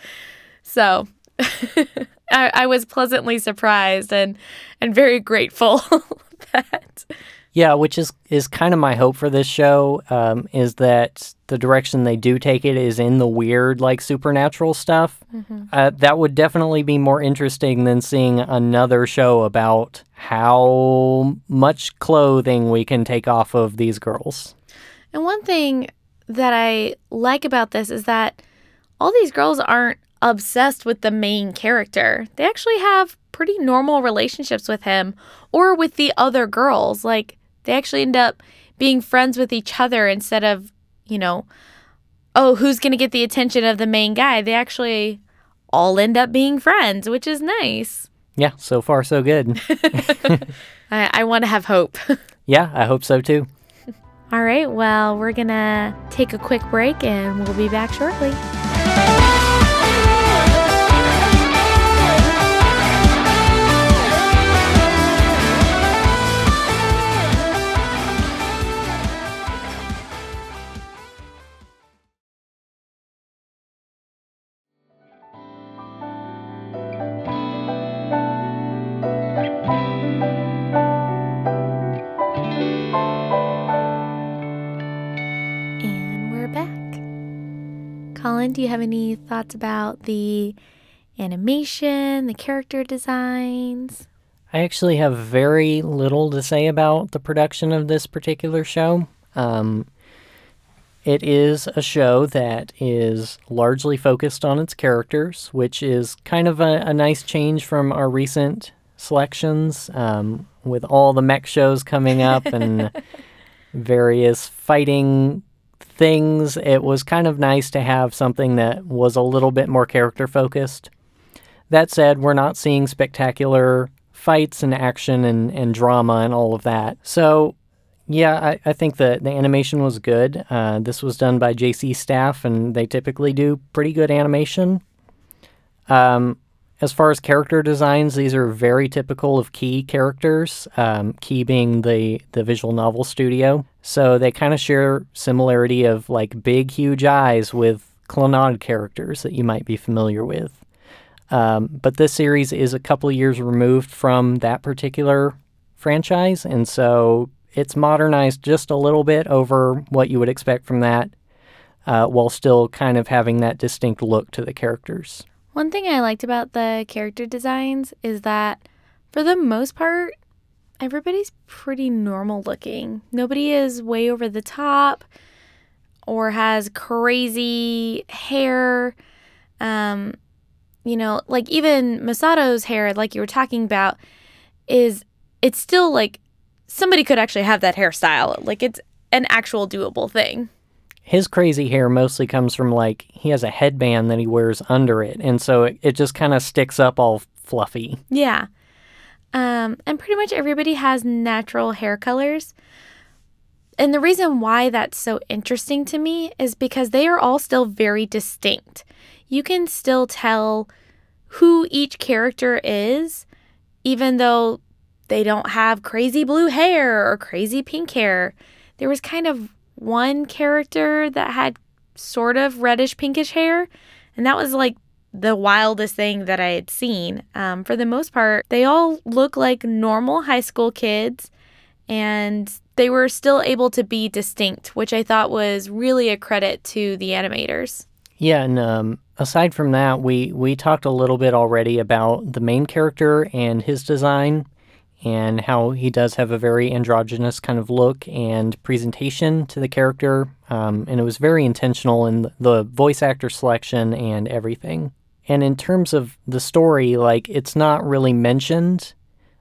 So 0.63 1.07
I, 1.39 2.51
I 2.55 2.67
was 2.67 2.85
pleasantly 2.85 3.39
surprised 3.39 4.13
and 4.13 4.37
and 4.81 4.95
very 4.95 5.21
grateful 5.21 5.83
that. 6.53 7.05
Yeah, 7.53 7.75
which 7.75 7.99
is 7.99 8.13
is 8.31 8.49
kind 8.49 8.75
of 8.75 8.81
my 8.81 8.97
hope 8.97 9.15
for 9.15 9.31
this 9.31 9.47
show 9.47 10.03
um, 10.11 10.49
is 10.53 10.75
that 10.77 11.33
the 11.47 11.57
direction 11.57 12.03
they 12.03 12.17
do 12.17 12.39
take 12.39 12.65
it 12.65 12.77
is 12.77 12.99
in 12.99 13.19
the 13.19 13.29
weird, 13.29 13.81
like 13.81 14.01
supernatural 14.01 14.75
stuff. 14.75 15.23
Mm-hmm. 15.33 15.67
Uh, 15.73 15.91
that 15.91 16.19
would 16.19 16.35
definitely 16.35 16.83
be 16.83 16.99
more 16.99 17.23
interesting 17.23 17.85
than 17.85 18.01
seeing 18.01 18.41
another 18.41 19.07
show 19.07 19.43
about 19.43 20.03
how 20.15 21.37
much 21.49 21.97
clothing 22.01 22.71
we 22.71 22.85
can 22.85 23.05
take 23.05 23.29
off 23.29 23.55
of 23.55 23.77
these 23.77 24.01
girls. 24.01 24.57
And 25.13 25.23
one 25.23 25.43
thing 25.43 25.87
that 26.29 26.53
I 26.53 26.95
like 27.11 27.45
about 27.45 27.73
this 27.73 27.91
is 27.91 28.05
that 28.05 28.43
all 29.01 29.13
these 29.13 29.33
girls 29.33 29.61
aren't 29.61 29.99
obsessed 30.23 30.85
with 30.87 31.03
the 31.03 31.11
main 31.11 31.53
character. 31.53 32.27
They 32.37 32.47
actually 32.47 32.79
have 32.79 33.17
pretty 33.33 33.59
normal 33.59 34.01
relationships 34.01 34.69
with 34.69 34.85
him 34.85 35.15
or 35.53 35.75
with 35.75 35.97
the 35.97 36.13
other 36.17 36.47
girls. 36.47 37.05
Like 37.05 37.37
they 37.65 37.73
actually 37.73 38.03
end 38.03 38.17
up 38.17 38.43
being 38.79 39.01
friends 39.01 39.37
with 39.37 39.53
each 39.53 39.79
other 39.79 40.09
instead 40.09 40.45
of, 40.45 40.73
you 41.07 41.19
know, 41.19 41.45
oh, 42.35 42.57
who's 42.57 42.79
going 42.79 42.93
to 42.93 42.97
get 42.97 43.13
the 43.13 43.23
attention 43.23 43.65
of 43.65 43.79
the 43.79 43.87
main 43.87 44.15
guy? 44.15 44.41
They 44.41 44.55
actually 44.55 45.21
all 45.73 45.99
end 45.99 46.17
up 46.17 46.33
being 46.33 46.59
friends, 46.59 47.09
which 47.09 47.27
is 47.27 47.41
nice. 47.41 48.09
Yeah, 48.37 48.53
so 48.57 48.81
far 48.81 49.05
so 49.05 49.23
good. 49.23 49.61
I, 50.91 51.11
I 51.13 51.25
want 51.25 51.45
to 51.45 51.49
have 51.49 51.67
hope. 51.67 51.97
yeah, 52.47 52.71
I 52.75 52.87
hope 52.87 53.05
so 53.05 53.21
too. 53.21 53.47
All 54.33 54.43
right, 54.43 54.71
well, 54.71 55.17
we're 55.19 55.33
going 55.33 55.49
to 55.49 55.95
take 56.11 56.33
a 56.33 56.39
quick 56.39 56.63
break 56.71 57.05
and 57.05 57.45
we'll 57.45 57.57
be 57.57 57.69
back 57.69 57.93
shortly. 57.93 58.33
Do 88.25 88.63
you 88.63 88.69
have 88.69 88.81
any 88.81 89.17
thoughts 89.17 89.55
about 89.55 90.05
the 90.05 90.55
animation, 91.19 92.27
the 92.27 92.33
character 92.33 92.83
designs? 92.83 94.09
I 94.51 94.61
actually 94.61 94.97
have 94.97 95.19
very 95.19 95.83
little 95.83 96.31
to 96.31 96.43
say 96.43 96.67
about 96.67 97.11
the 97.11 97.21
production 97.21 97.71
of 97.71 97.87
this 97.87 98.07
particular 98.07 98.65
show. 98.65 99.09
Um, 99.35 99.87
it 101.05 101.23
is 101.23 101.67
a 101.77 101.83
show 101.83 102.25
that 102.25 102.73
is 102.81 103.37
largely 103.51 103.99
focused 103.99 104.43
on 104.43 104.59
its 104.59 104.73
characters, 104.73 105.49
which 105.53 105.83
is 105.83 106.15
kind 106.25 106.49
of 106.49 106.61
a, 106.61 106.83
a 106.87 106.95
nice 106.95 107.23
change 107.23 107.67
from 107.67 107.93
our 107.93 108.09
recent 108.09 108.73
selections 108.97 109.91
um, 109.93 110.49
with 110.65 110.83
all 110.85 111.13
the 111.13 111.21
mech 111.21 111.45
shows 111.45 111.83
coming 111.83 112.23
up 112.23 112.47
and 112.47 112.91
various 113.75 114.49
fighting 114.49 115.43
things, 115.95 116.57
it 116.57 116.83
was 116.83 117.03
kind 117.03 117.27
of 117.27 117.39
nice 117.39 117.71
to 117.71 117.81
have 117.81 118.15
something 118.15 118.57
that 118.57 118.85
was 118.85 119.17
a 119.17 119.23
little 119.23 119.53
bit 119.53 119.69
more 119.69 119.87
character 119.87 120.27
focused. 120.27 120.91
That 121.71 121.91
said, 121.91 122.19
we're 122.19 122.35
not 122.35 122.57
seeing 122.57 122.87
spectacular 122.87 123.89
fights 124.13 124.63
and 124.63 124.75
action 124.75 125.25
and, 125.25 125.53
and 125.53 125.73
drama 125.73 126.19
and 126.19 126.35
all 126.35 126.55
of 126.55 126.63
that. 126.63 126.99
So, 127.03 127.55
yeah, 128.09 128.35
I, 128.39 128.61
I 128.65 128.73
think 128.73 128.97
the, 128.97 129.19
the 129.21 129.31
animation 129.31 129.83
was 129.83 129.99
good. 129.99 130.45
Uh, 130.51 130.81
this 130.81 131.03
was 131.03 131.17
done 131.17 131.39
by 131.39 131.55
JC 131.55 131.95
Staff, 131.95 132.45
and 132.45 132.75
they 132.75 132.87
typically 132.87 133.33
do 133.33 133.61
pretty 133.73 133.93
good 133.93 134.11
animation. 134.11 134.83
Um, 135.89 136.39
as 136.81 136.93
far 136.93 137.11
as 137.11 137.21
character 137.21 137.63
designs, 137.63 138.15
these 138.15 138.35
are 138.35 138.49
very 138.49 138.89
typical 138.89 139.39
of 139.39 139.53
Key 139.53 139.83
characters, 139.83 140.67
um, 140.77 141.13
Key 141.15 141.45
being 141.45 141.83
the, 141.83 142.21
the 142.33 142.43
visual 142.43 142.75
novel 142.75 143.05
studio. 143.05 143.65
So 143.83 144.19
they 144.19 144.31
kind 144.31 144.53
of 144.53 144.61
share 144.61 145.07
similarity 145.13 145.85
of 145.85 146.11
like 146.11 146.43
big, 146.43 146.71
huge 146.73 147.05
eyes 147.05 147.55
with 147.55 147.91
Clannad 148.09 148.61
characters 148.61 149.23
that 149.23 149.33
you 149.33 149.45
might 149.45 149.65
be 149.65 149.77
familiar 149.77 150.25
with. 150.25 150.53
Um, 151.31 151.69
but 151.83 151.97
this 151.97 152.13
series 152.13 152.53
is 152.53 152.75
a 152.75 152.79
couple 152.79 153.11
years 153.11 153.41
removed 153.41 153.91
from 153.91 154.37
that 154.37 154.63
particular 154.63 155.35
franchise, 155.77 156.45
and 156.45 156.69
so 156.69 157.31
it's 157.55 157.77
modernized 157.77 158.43
just 158.43 158.71
a 158.71 158.77
little 158.77 159.05
bit 159.05 159.27
over 159.27 159.75
what 159.89 160.11
you 160.11 160.19
would 160.19 160.29
expect 160.29 160.67
from 160.67 160.81
that, 160.81 161.11
uh, 161.87 162.07
while 162.07 162.29
still 162.29 162.69
kind 162.69 162.99
of 162.99 163.09
having 163.09 163.39
that 163.39 163.59
distinct 163.59 164.03
look 164.03 164.31
to 164.33 164.45
the 164.45 164.53
characters. 164.53 165.25
One 165.55 165.71
thing 165.71 165.87
I 165.87 166.01
liked 166.01 166.25
about 166.25 166.53
the 166.53 166.85
character 166.89 167.27
designs 167.27 167.95
is 168.03 168.23
that, 168.23 168.69
for 169.13 169.23
the 169.23 169.37
most 169.37 169.77
part, 169.77 170.15
everybody's 170.81 171.31
pretty 171.47 171.89
normal 171.89 172.43
looking. 172.43 173.03
Nobody 173.13 173.53
is 173.53 173.81
way 173.81 174.11
over 174.11 174.29
the 174.29 174.43
top 174.43 175.05
or 176.09 176.33
has 176.33 176.69
crazy 176.71 178.05
hair. 178.09 178.97
Um, 179.61 180.15
you 180.83 180.97
know, 180.97 181.21
like 181.29 181.49
even 181.49 182.05
Masato's 182.05 182.65
hair, 182.65 182.93
like 182.93 183.15
you 183.15 183.21
were 183.21 183.27
talking 183.27 183.63
about, 183.63 183.97
is 184.67 185.05
it's 185.41 185.61
still 185.61 185.93
like 185.93 186.19
somebody 186.67 187.05
could 187.05 187.21
actually 187.21 187.45
have 187.45 187.61
that 187.61 187.77
hairstyle. 187.77 188.45
Like 188.45 188.61
it's 188.61 188.81
an 189.13 189.25
actual 189.29 189.69
doable 189.69 190.11
thing. 190.11 190.49
His 191.07 191.29
crazy 191.29 191.69
hair 191.69 191.91
mostly 191.91 192.27
comes 192.27 192.55
from 192.55 192.73
like 192.73 193.05
he 193.11 193.29
has 193.29 193.45
a 193.45 193.51
headband 193.51 194.11
that 194.11 194.19
he 194.19 194.27
wears 194.27 194.63
under 194.71 195.03
it, 195.03 195.19
and 195.21 195.41
so 195.41 195.65
it, 195.65 195.79
it 195.83 195.93
just 195.93 196.15
kind 196.15 196.33
of 196.33 196.43
sticks 196.43 196.81
up 196.81 196.99
all 196.99 197.23
fluffy. 197.37 197.99
Yeah. 198.09 198.47
Um, 199.35 199.77
and 199.85 199.99
pretty 199.99 200.15
much 200.15 200.33
everybody 200.33 200.75
has 200.75 201.05
natural 201.05 201.73
hair 201.73 201.99
colors. 201.99 202.55
And 203.79 203.93
the 203.93 204.01
reason 204.01 204.41
why 204.41 204.71
that's 204.71 204.97
so 204.97 205.21
interesting 205.29 205.85
to 205.87 205.99
me 205.99 206.33
is 206.39 206.55
because 206.55 206.91
they 206.91 207.07
are 207.07 207.19
all 207.19 207.39
still 207.39 207.67
very 207.67 208.07
distinct. 208.07 208.85
You 209.29 209.43
can 209.43 209.67
still 209.67 210.07
tell 210.07 210.69
who 211.27 211.67
each 211.71 211.99
character 211.99 212.61
is, 212.65 213.27
even 213.83 214.17
though 214.17 214.61
they 215.09 215.23
don't 215.23 215.51
have 215.51 215.83
crazy 215.83 216.25
blue 216.25 216.47
hair 216.47 217.11
or 217.11 217.19
crazy 217.19 217.63
pink 217.63 217.91
hair. 217.91 218.35
There 218.79 218.89
was 218.89 219.01
kind 219.01 219.27
of 219.27 219.54
one 219.75 220.27
character 220.27 221.11
that 221.11 221.33
had 221.33 221.59
sort 221.95 222.37
of 222.37 222.63
reddish 222.63 222.97
pinkish 222.97 223.33
hair, 223.33 223.69
and 224.17 224.27
that 224.27 224.37
was 224.37 224.53
like 224.53 224.77
the 225.13 225.37
wildest 225.37 225.95
thing 225.95 226.25
that 226.25 226.41
I 226.41 226.51
had 226.51 226.71
seen. 226.71 227.23
Um, 227.35 227.65
for 227.65 227.77
the 227.77 227.87
most 227.87 228.13
part, 228.13 228.47
they 228.49 228.65
all 228.65 228.99
look 229.05 229.37
like 229.37 229.65
normal 229.65 230.23
high 230.23 230.41
school 230.41 230.73
kids, 230.73 231.31
and 231.89 232.51
they 232.77 232.91
were 232.91 233.09
still 233.09 233.41
able 233.43 233.71
to 233.71 233.85
be 233.85 234.09
distinct, 234.09 234.75
which 234.75 234.93
I 234.93 235.03
thought 235.03 235.31
was 235.31 235.71
really 235.71 236.09
a 236.09 236.17
credit 236.17 236.65
to 236.65 236.97
the 236.97 237.11
animators. 237.11 237.87
Yeah, 238.19 238.43
and 238.43 238.59
um, 238.59 238.99
aside 239.19 239.55
from 239.55 239.73
that, 239.73 240.01
we 240.01 240.33
we 240.33 240.57
talked 240.57 240.85
a 240.85 240.91
little 240.91 241.19
bit 241.19 241.35
already 241.35 241.79
about 241.79 242.33
the 242.33 242.41
main 242.41 242.67
character 242.67 243.29
and 243.33 243.63
his 243.63 243.85
design. 243.85 244.47
And 245.05 245.41
how 245.43 245.71
he 245.71 245.91
does 245.91 246.15
have 246.15 246.31
a 246.31 246.39
very 246.39 246.73
androgynous 246.73 247.39
kind 247.39 247.59
of 247.59 247.69
look 247.69 248.09
and 248.09 248.61
presentation 248.63 249.47
to 249.47 249.61
the 249.61 249.69
character. 249.69 250.29
Um, 250.49 250.87
and 250.89 250.99
it 250.99 251.05
was 251.05 251.19
very 251.19 251.45
intentional 251.45 252.07
in 252.07 252.31
the 252.41 252.65
voice 252.65 253.03
actor 253.03 253.29
selection 253.29 253.93
and 253.93 254.27
everything. 254.29 254.93
And 255.29 255.43
in 255.43 255.57
terms 255.57 255.93
of 255.93 256.17
the 256.27 256.41
story, 256.41 256.97
like 256.97 257.29
it's 257.29 257.55
not 257.55 257.85
really 257.87 258.13
mentioned 258.13 258.95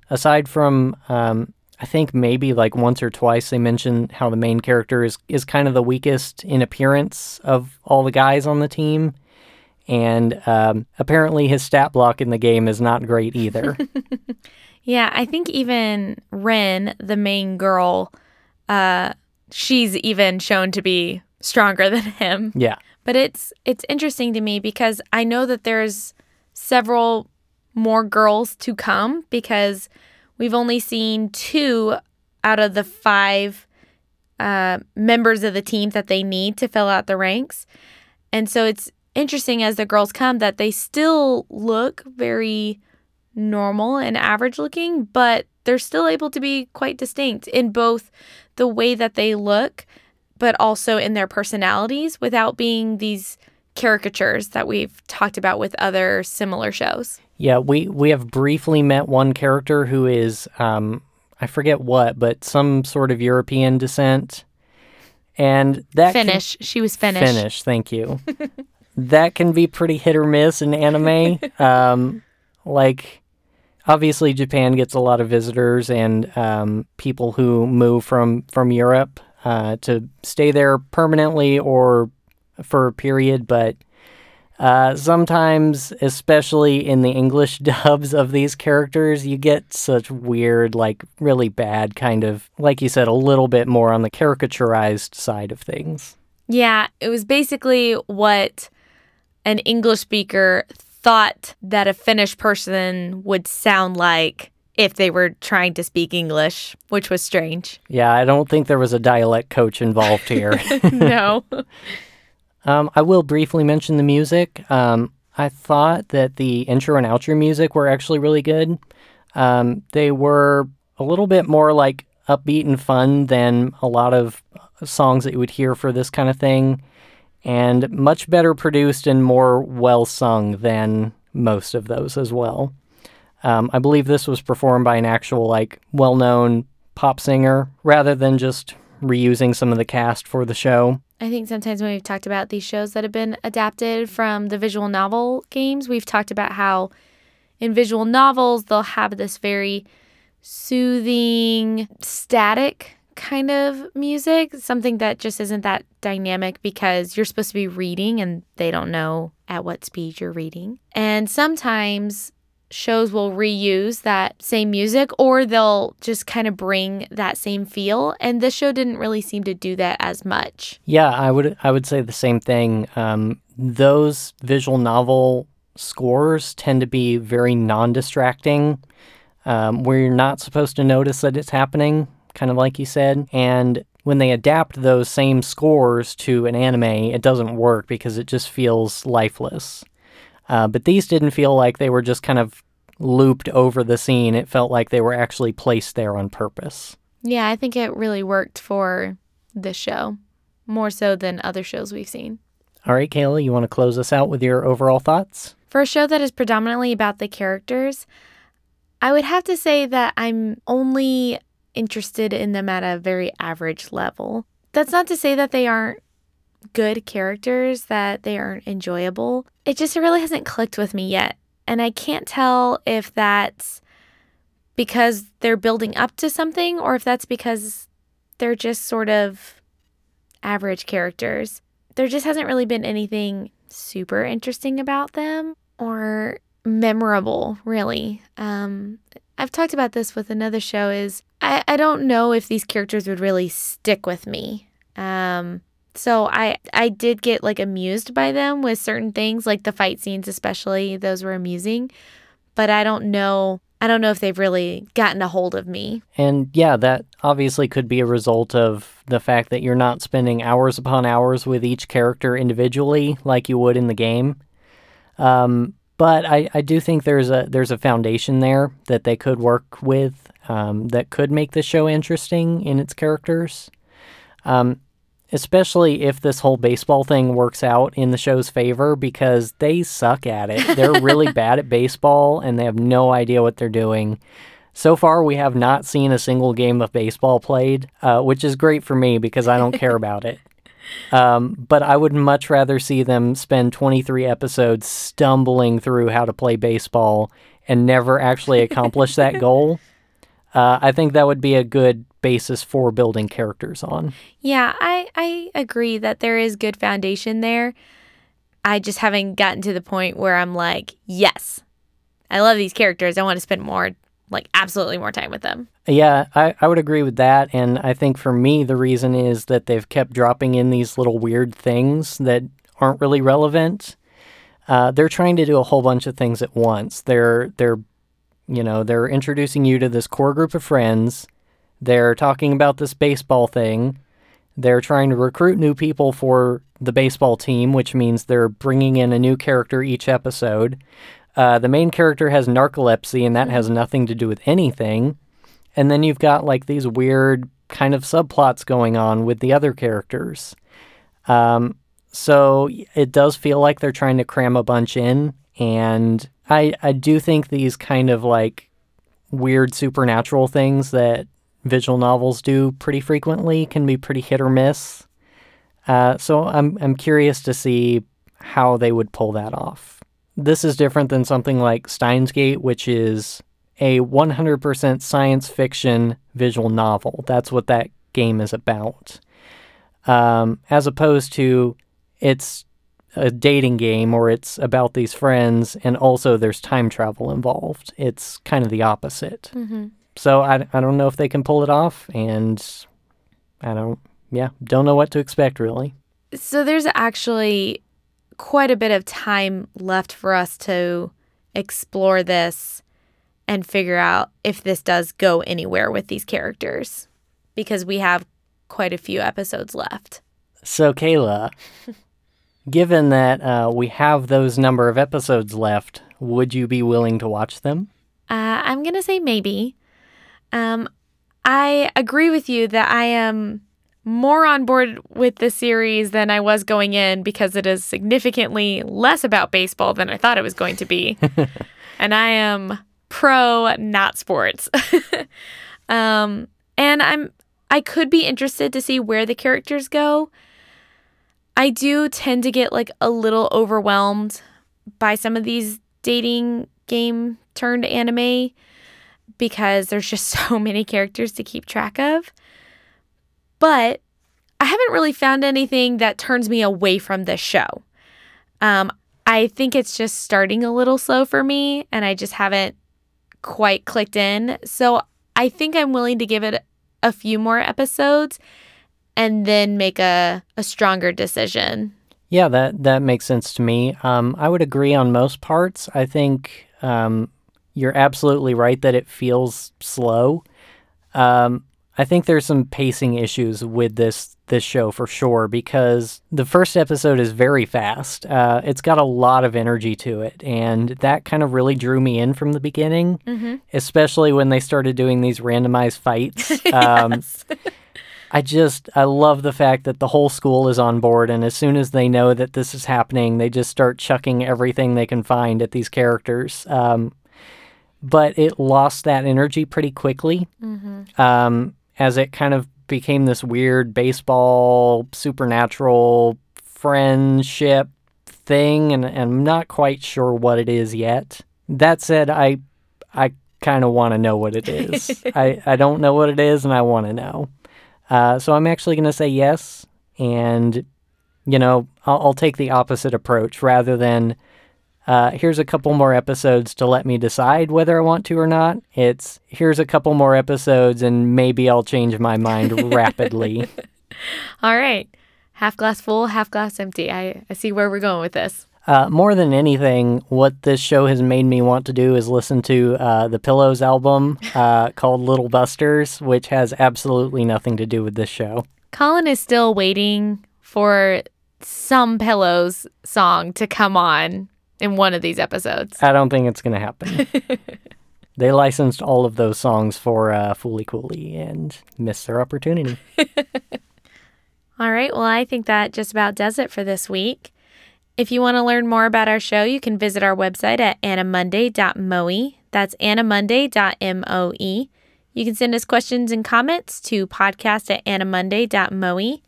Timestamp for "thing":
126.37-126.81, 172.39-172.87, 277.03-277.33, 333.47-333.99, 518.25-518.91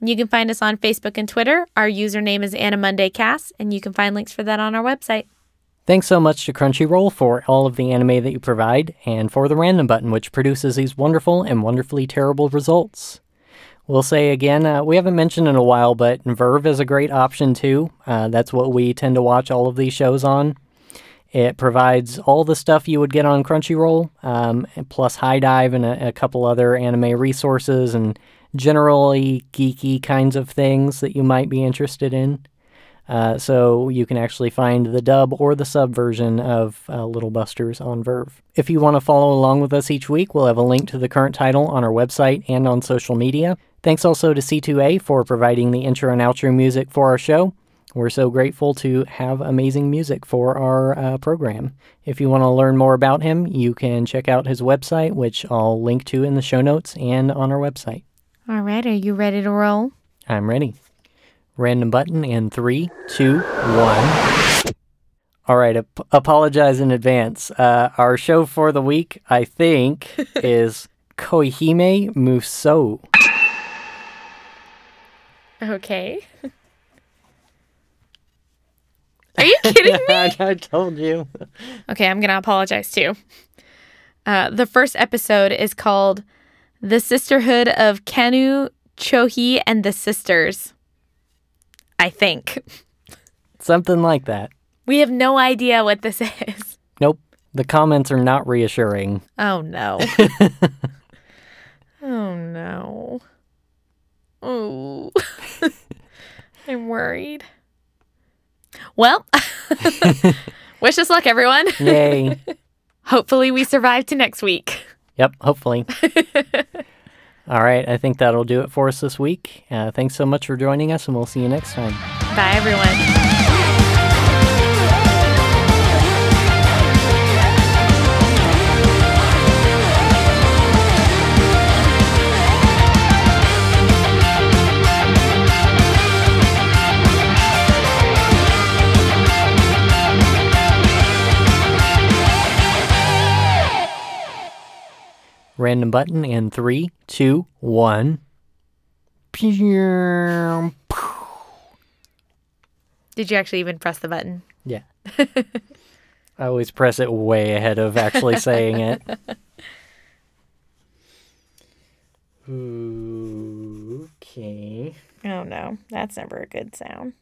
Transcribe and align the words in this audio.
And 0.00 0.08
you 0.08 0.16
can 0.16 0.26
find 0.26 0.50
us 0.50 0.60
on 0.60 0.76
Facebook 0.78 1.18
and 1.18 1.28
Twitter. 1.28 1.68
Our 1.76 1.86
username 1.86 2.42
is 2.42 2.52
AniMondayCast, 2.52 3.52
and 3.60 3.72
you 3.72 3.80
can 3.80 3.92
find 3.92 4.12
links 4.12 4.32
for 4.32 4.42
that 4.42 4.58
on 4.58 4.74
our 4.74 4.82
website. 4.82 5.26
Thanks 5.86 6.08
so 6.08 6.18
much 6.18 6.46
to 6.46 6.52
Crunchyroll 6.52 7.12
for 7.12 7.44
all 7.46 7.66
of 7.66 7.76
the 7.76 7.92
anime 7.92 8.24
that 8.24 8.32
you 8.32 8.40
provide, 8.40 8.96
and 9.06 9.30
for 9.30 9.46
the 9.46 9.56
random 9.56 9.86
button, 9.86 10.10
which 10.10 10.32
produces 10.32 10.74
these 10.74 10.96
wonderful 10.96 11.42
and 11.44 11.62
wonderfully 11.62 12.08
terrible 12.08 12.48
results. 12.48 13.20
We'll 13.90 14.04
say 14.04 14.30
again, 14.30 14.66
uh, 14.66 14.84
we 14.84 14.94
haven't 14.94 15.16
mentioned 15.16 15.48
in 15.48 15.56
a 15.56 15.64
while, 15.64 15.96
but 15.96 16.22
VRV 16.22 16.64
is 16.64 16.78
a 16.78 16.84
great 16.84 17.10
option 17.10 17.54
too. 17.54 17.90
Uh, 18.06 18.28
that's 18.28 18.52
what 18.52 18.72
we 18.72 18.94
tend 18.94 19.16
to 19.16 19.22
watch 19.22 19.50
all 19.50 19.66
of 19.66 19.74
these 19.74 19.92
shows 19.92 20.22
on. 20.22 20.56
It 21.32 21.56
provides 21.56 22.16
all 22.20 22.44
the 22.44 22.54
stuff 22.54 22.86
you 22.86 23.00
would 23.00 23.12
get 23.12 23.26
on 23.26 23.42
Crunchyroll, 23.42 24.10
um, 24.22 24.64
plus 24.90 25.16
HIDIVE 25.16 25.74
and 25.74 25.84
a, 25.84 26.06
a 26.06 26.12
couple 26.12 26.44
other 26.44 26.76
anime 26.76 27.18
resources 27.18 27.96
and 27.96 28.16
generally 28.54 29.44
geeky 29.52 30.00
kinds 30.00 30.36
of 30.36 30.48
things 30.48 31.00
that 31.00 31.16
you 31.16 31.24
might 31.24 31.48
be 31.48 31.64
interested 31.64 32.14
in. 32.14 32.46
Uh, 33.10 33.36
so 33.36 33.88
you 33.88 34.06
can 34.06 34.16
actually 34.16 34.50
find 34.50 34.86
the 34.86 35.02
dub 35.02 35.34
or 35.40 35.56
the 35.56 35.64
sub 35.64 35.92
version 35.92 36.38
of 36.38 36.84
uh, 36.88 37.04
Little 37.04 37.32
Busters 37.32 37.80
on 37.80 38.04
VRV. 38.04 38.30
If 38.54 38.70
you 38.70 38.78
want 38.78 38.94
to 38.94 39.00
follow 39.00 39.32
along 39.32 39.62
with 39.62 39.72
us 39.72 39.90
each 39.90 40.08
week, 40.08 40.32
we'll 40.32 40.46
have 40.46 40.56
a 40.56 40.62
link 40.62 40.88
to 40.90 40.98
the 40.98 41.08
current 41.08 41.34
title 41.34 41.66
on 41.66 41.82
our 41.82 41.90
website 41.90 42.44
and 42.48 42.68
on 42.68 42.82
social 42.82 43.16
media. 43.16 43.58
Thanks 43.82 44.04
also 44.04 44.32
to 44.32 44.40
Sithu 44.40 44.80
Aye 44.80 44.98
for 44.98 45.24
providing 45.24 45.72
the 45.72 45.80
intro 45.80 46.12
and 46.12 46.22
outro 46.22 46.54
music 46.54 46.92
for 46.92 47.08
our 47.08 47.18
show. 47.18 47.52
We're 47.96 48.10
so 48.10 48.30
grateful 48.30 48.74
to 48.74 49.02
have 49.08 49.40
amazing 49.40 49.90
music 49.90 50.24
for 50.24 50.56
our 50.56 50.96
uh, 50.96 51.18
program. 51.18 51.74
If 52.04 52.20
you 52.20 52.30
want 52.30 52.42
to 52.42 52.48
learn 52.48 52.76
more 52.76 52.94
about 52.94 53.22
him, 53.22 53.48
you 53.48 53.74
can 53.74 54.06
check 54.06 54.28
out 54.28 54.46
his 54.46 54.62
website, 54.62 55.14
which 55.14 55.44
I'll 55.50 55.82
link 55.82 56.04
to 56.04 56.22
in 56.22 56.36
the 56.36 56.42
show 56.42 56.60
notes 56.60 56.96
and 56.96 57.32
on 57.32 57.50
our 57.50 57.58
website. 57.58 58.04
All 58.48 58.60
right, 58.60 58.86
are 58.86 58.92
you 58.92 59.14
ready 59.14 59.42
to 59.42 59.50
roll? 59.50 59.90
I'm 60.28 60.48
ready. 60.48 60.74
Random 61.60 61.90
button 61.90 62.24
in 62.24 62.48
three, 62.48 62.88
two, 63.06 63.40
one. 63.40 64.72
All 65.46 65.58
right, 65.58 65.76
ap- 65.76 66.00
apologize 66.10 66.80
in 66.80 66.90
advance. 66.90 67.50
Uh, 67.50 67.90
our 67.98 68.16
show 68.16 68.46
for 68.46 68.72
the 68.72 68.80
week, 68.80 69.20
I 69.28 69.44
think, 69.44 70.08
is 70.36 70.88
Koihime 71.18 72.14
Musou. 72.14 73.00
Okay. 75.62 76.26
Are 79.36 79.44
you 79.44 79.56
kidding 79.62 79.92
me? 80.08 80.34
I 80.40 80.54
told 80.58 80.96
you. 80.96 81.28
Okay, 81.90 82.06
I'm 82.08 82.20
going 82.20 82.30
to 82.30 82.38
apologize 82.38 82.90
too. 82.90 83.14
Uh, 84.24 84.48
the 84.48 84.64
first 84.64 84.96
episode 84.96 85.52
is 85.52 85.74
called 85.74 86.22
The 86.80 87.00
Sisterhood 87.00 87.68
of 87.68 88.06
Kanu, 88.06 88.70
Chohi, 88.96 89.60
and 89.66 89.84
the 89.84 89.92
Sisters. 89.92 90.72
I 92.00 92.08
think. 92.08 92.62
Something 93.58 94.00
like 94.00 94.24
that. 94.24 94.50
We 94.86 95.00
have 95.00 95.10
no 95.10 95.36
idea 95.36 95.84
what 95.84 96.00
this 96.00 96.20
is. 96.48 96.78
Nope. 96.98 97.20
The 97.52 97.64
comments 97.64 98.10
are 98.10 98.22
not 98.22 98.46
reassuring. 98.48 99.20
Oh 99.38 99.60
no. 99.60 99.98
oh 102.02 102.34
no. 102.36 103.20
Oh. 104.42 105.10
I'm 106.68 106.88
worried. 106.88 107.44
Well, 108.96 109.26
wish 110.80 110.98
us 110.98 111.10
luck, 111.10 111.26
everyone. 111.26 111.66
Yay. 111.80 112.40
Hopefully, 113.04 113.50
we 113.50 113.64
survive 113.64 114.06
to 114.06 114.14
next 114.14 114.42
week. 114.42 114.84
Yep, 115.18 115.34
hopefully. 115.40 115.84
All 117.50 117.64
right, 117.64 117.86
I 117.88 117.96
think 117.96 118.18
that'll 118.18 118.44
do 118.44 118.60
it 118.60 118.70
for 118.70 118.86
us 118.86 119.00
this 119.00 119.18
week. 119.18 119.64
Uh, 119.72 119.90
thanks 119.90 120.14
so 120.14 120.24
much 120.24 120.46
for 120.46 120.56
joining 120.56 120.92
us, 120.92 121.08
and 121.08 121.16
we'll 121.16 121.26
see 121.26 121.40
you 121.40 121.48
next 121.48 121.74
time. 121.74 121.94
Bye, 122.36 122.52
everyone. 122.54 123.19
Random 145.60 145.90
button 145.90 146.24
in 146.24 146.50
three, 146.50 146.90
two, 147.06 147.44
one. 147.58 148.20
Did 149.34 149.58
you 153.30 153.36
actually 153.36 153.60
even 153.60 153.78
press 153.78 153.98
the 153.98 154.08
button? 154.08 154.40
Yeah. 154.64 154.84
I 155.18 156.46
always 156.46 156.70
press 156.70 156.98
it 156.98 157.12
way 157.12 157.52
ahead 157.52 157.78
of 157.78 157.98
actually 157.98 158.38
saying 158.38 158.80
it. 158.80 159.02
Okay. 164.22 164.96
Oh 165.24 165.44
no, 165.44 165.78
that's 165.88 166.16
never 166.16 166.38
a 166.38 166.46
good 166.46 166.74
sound. 166.74 167.12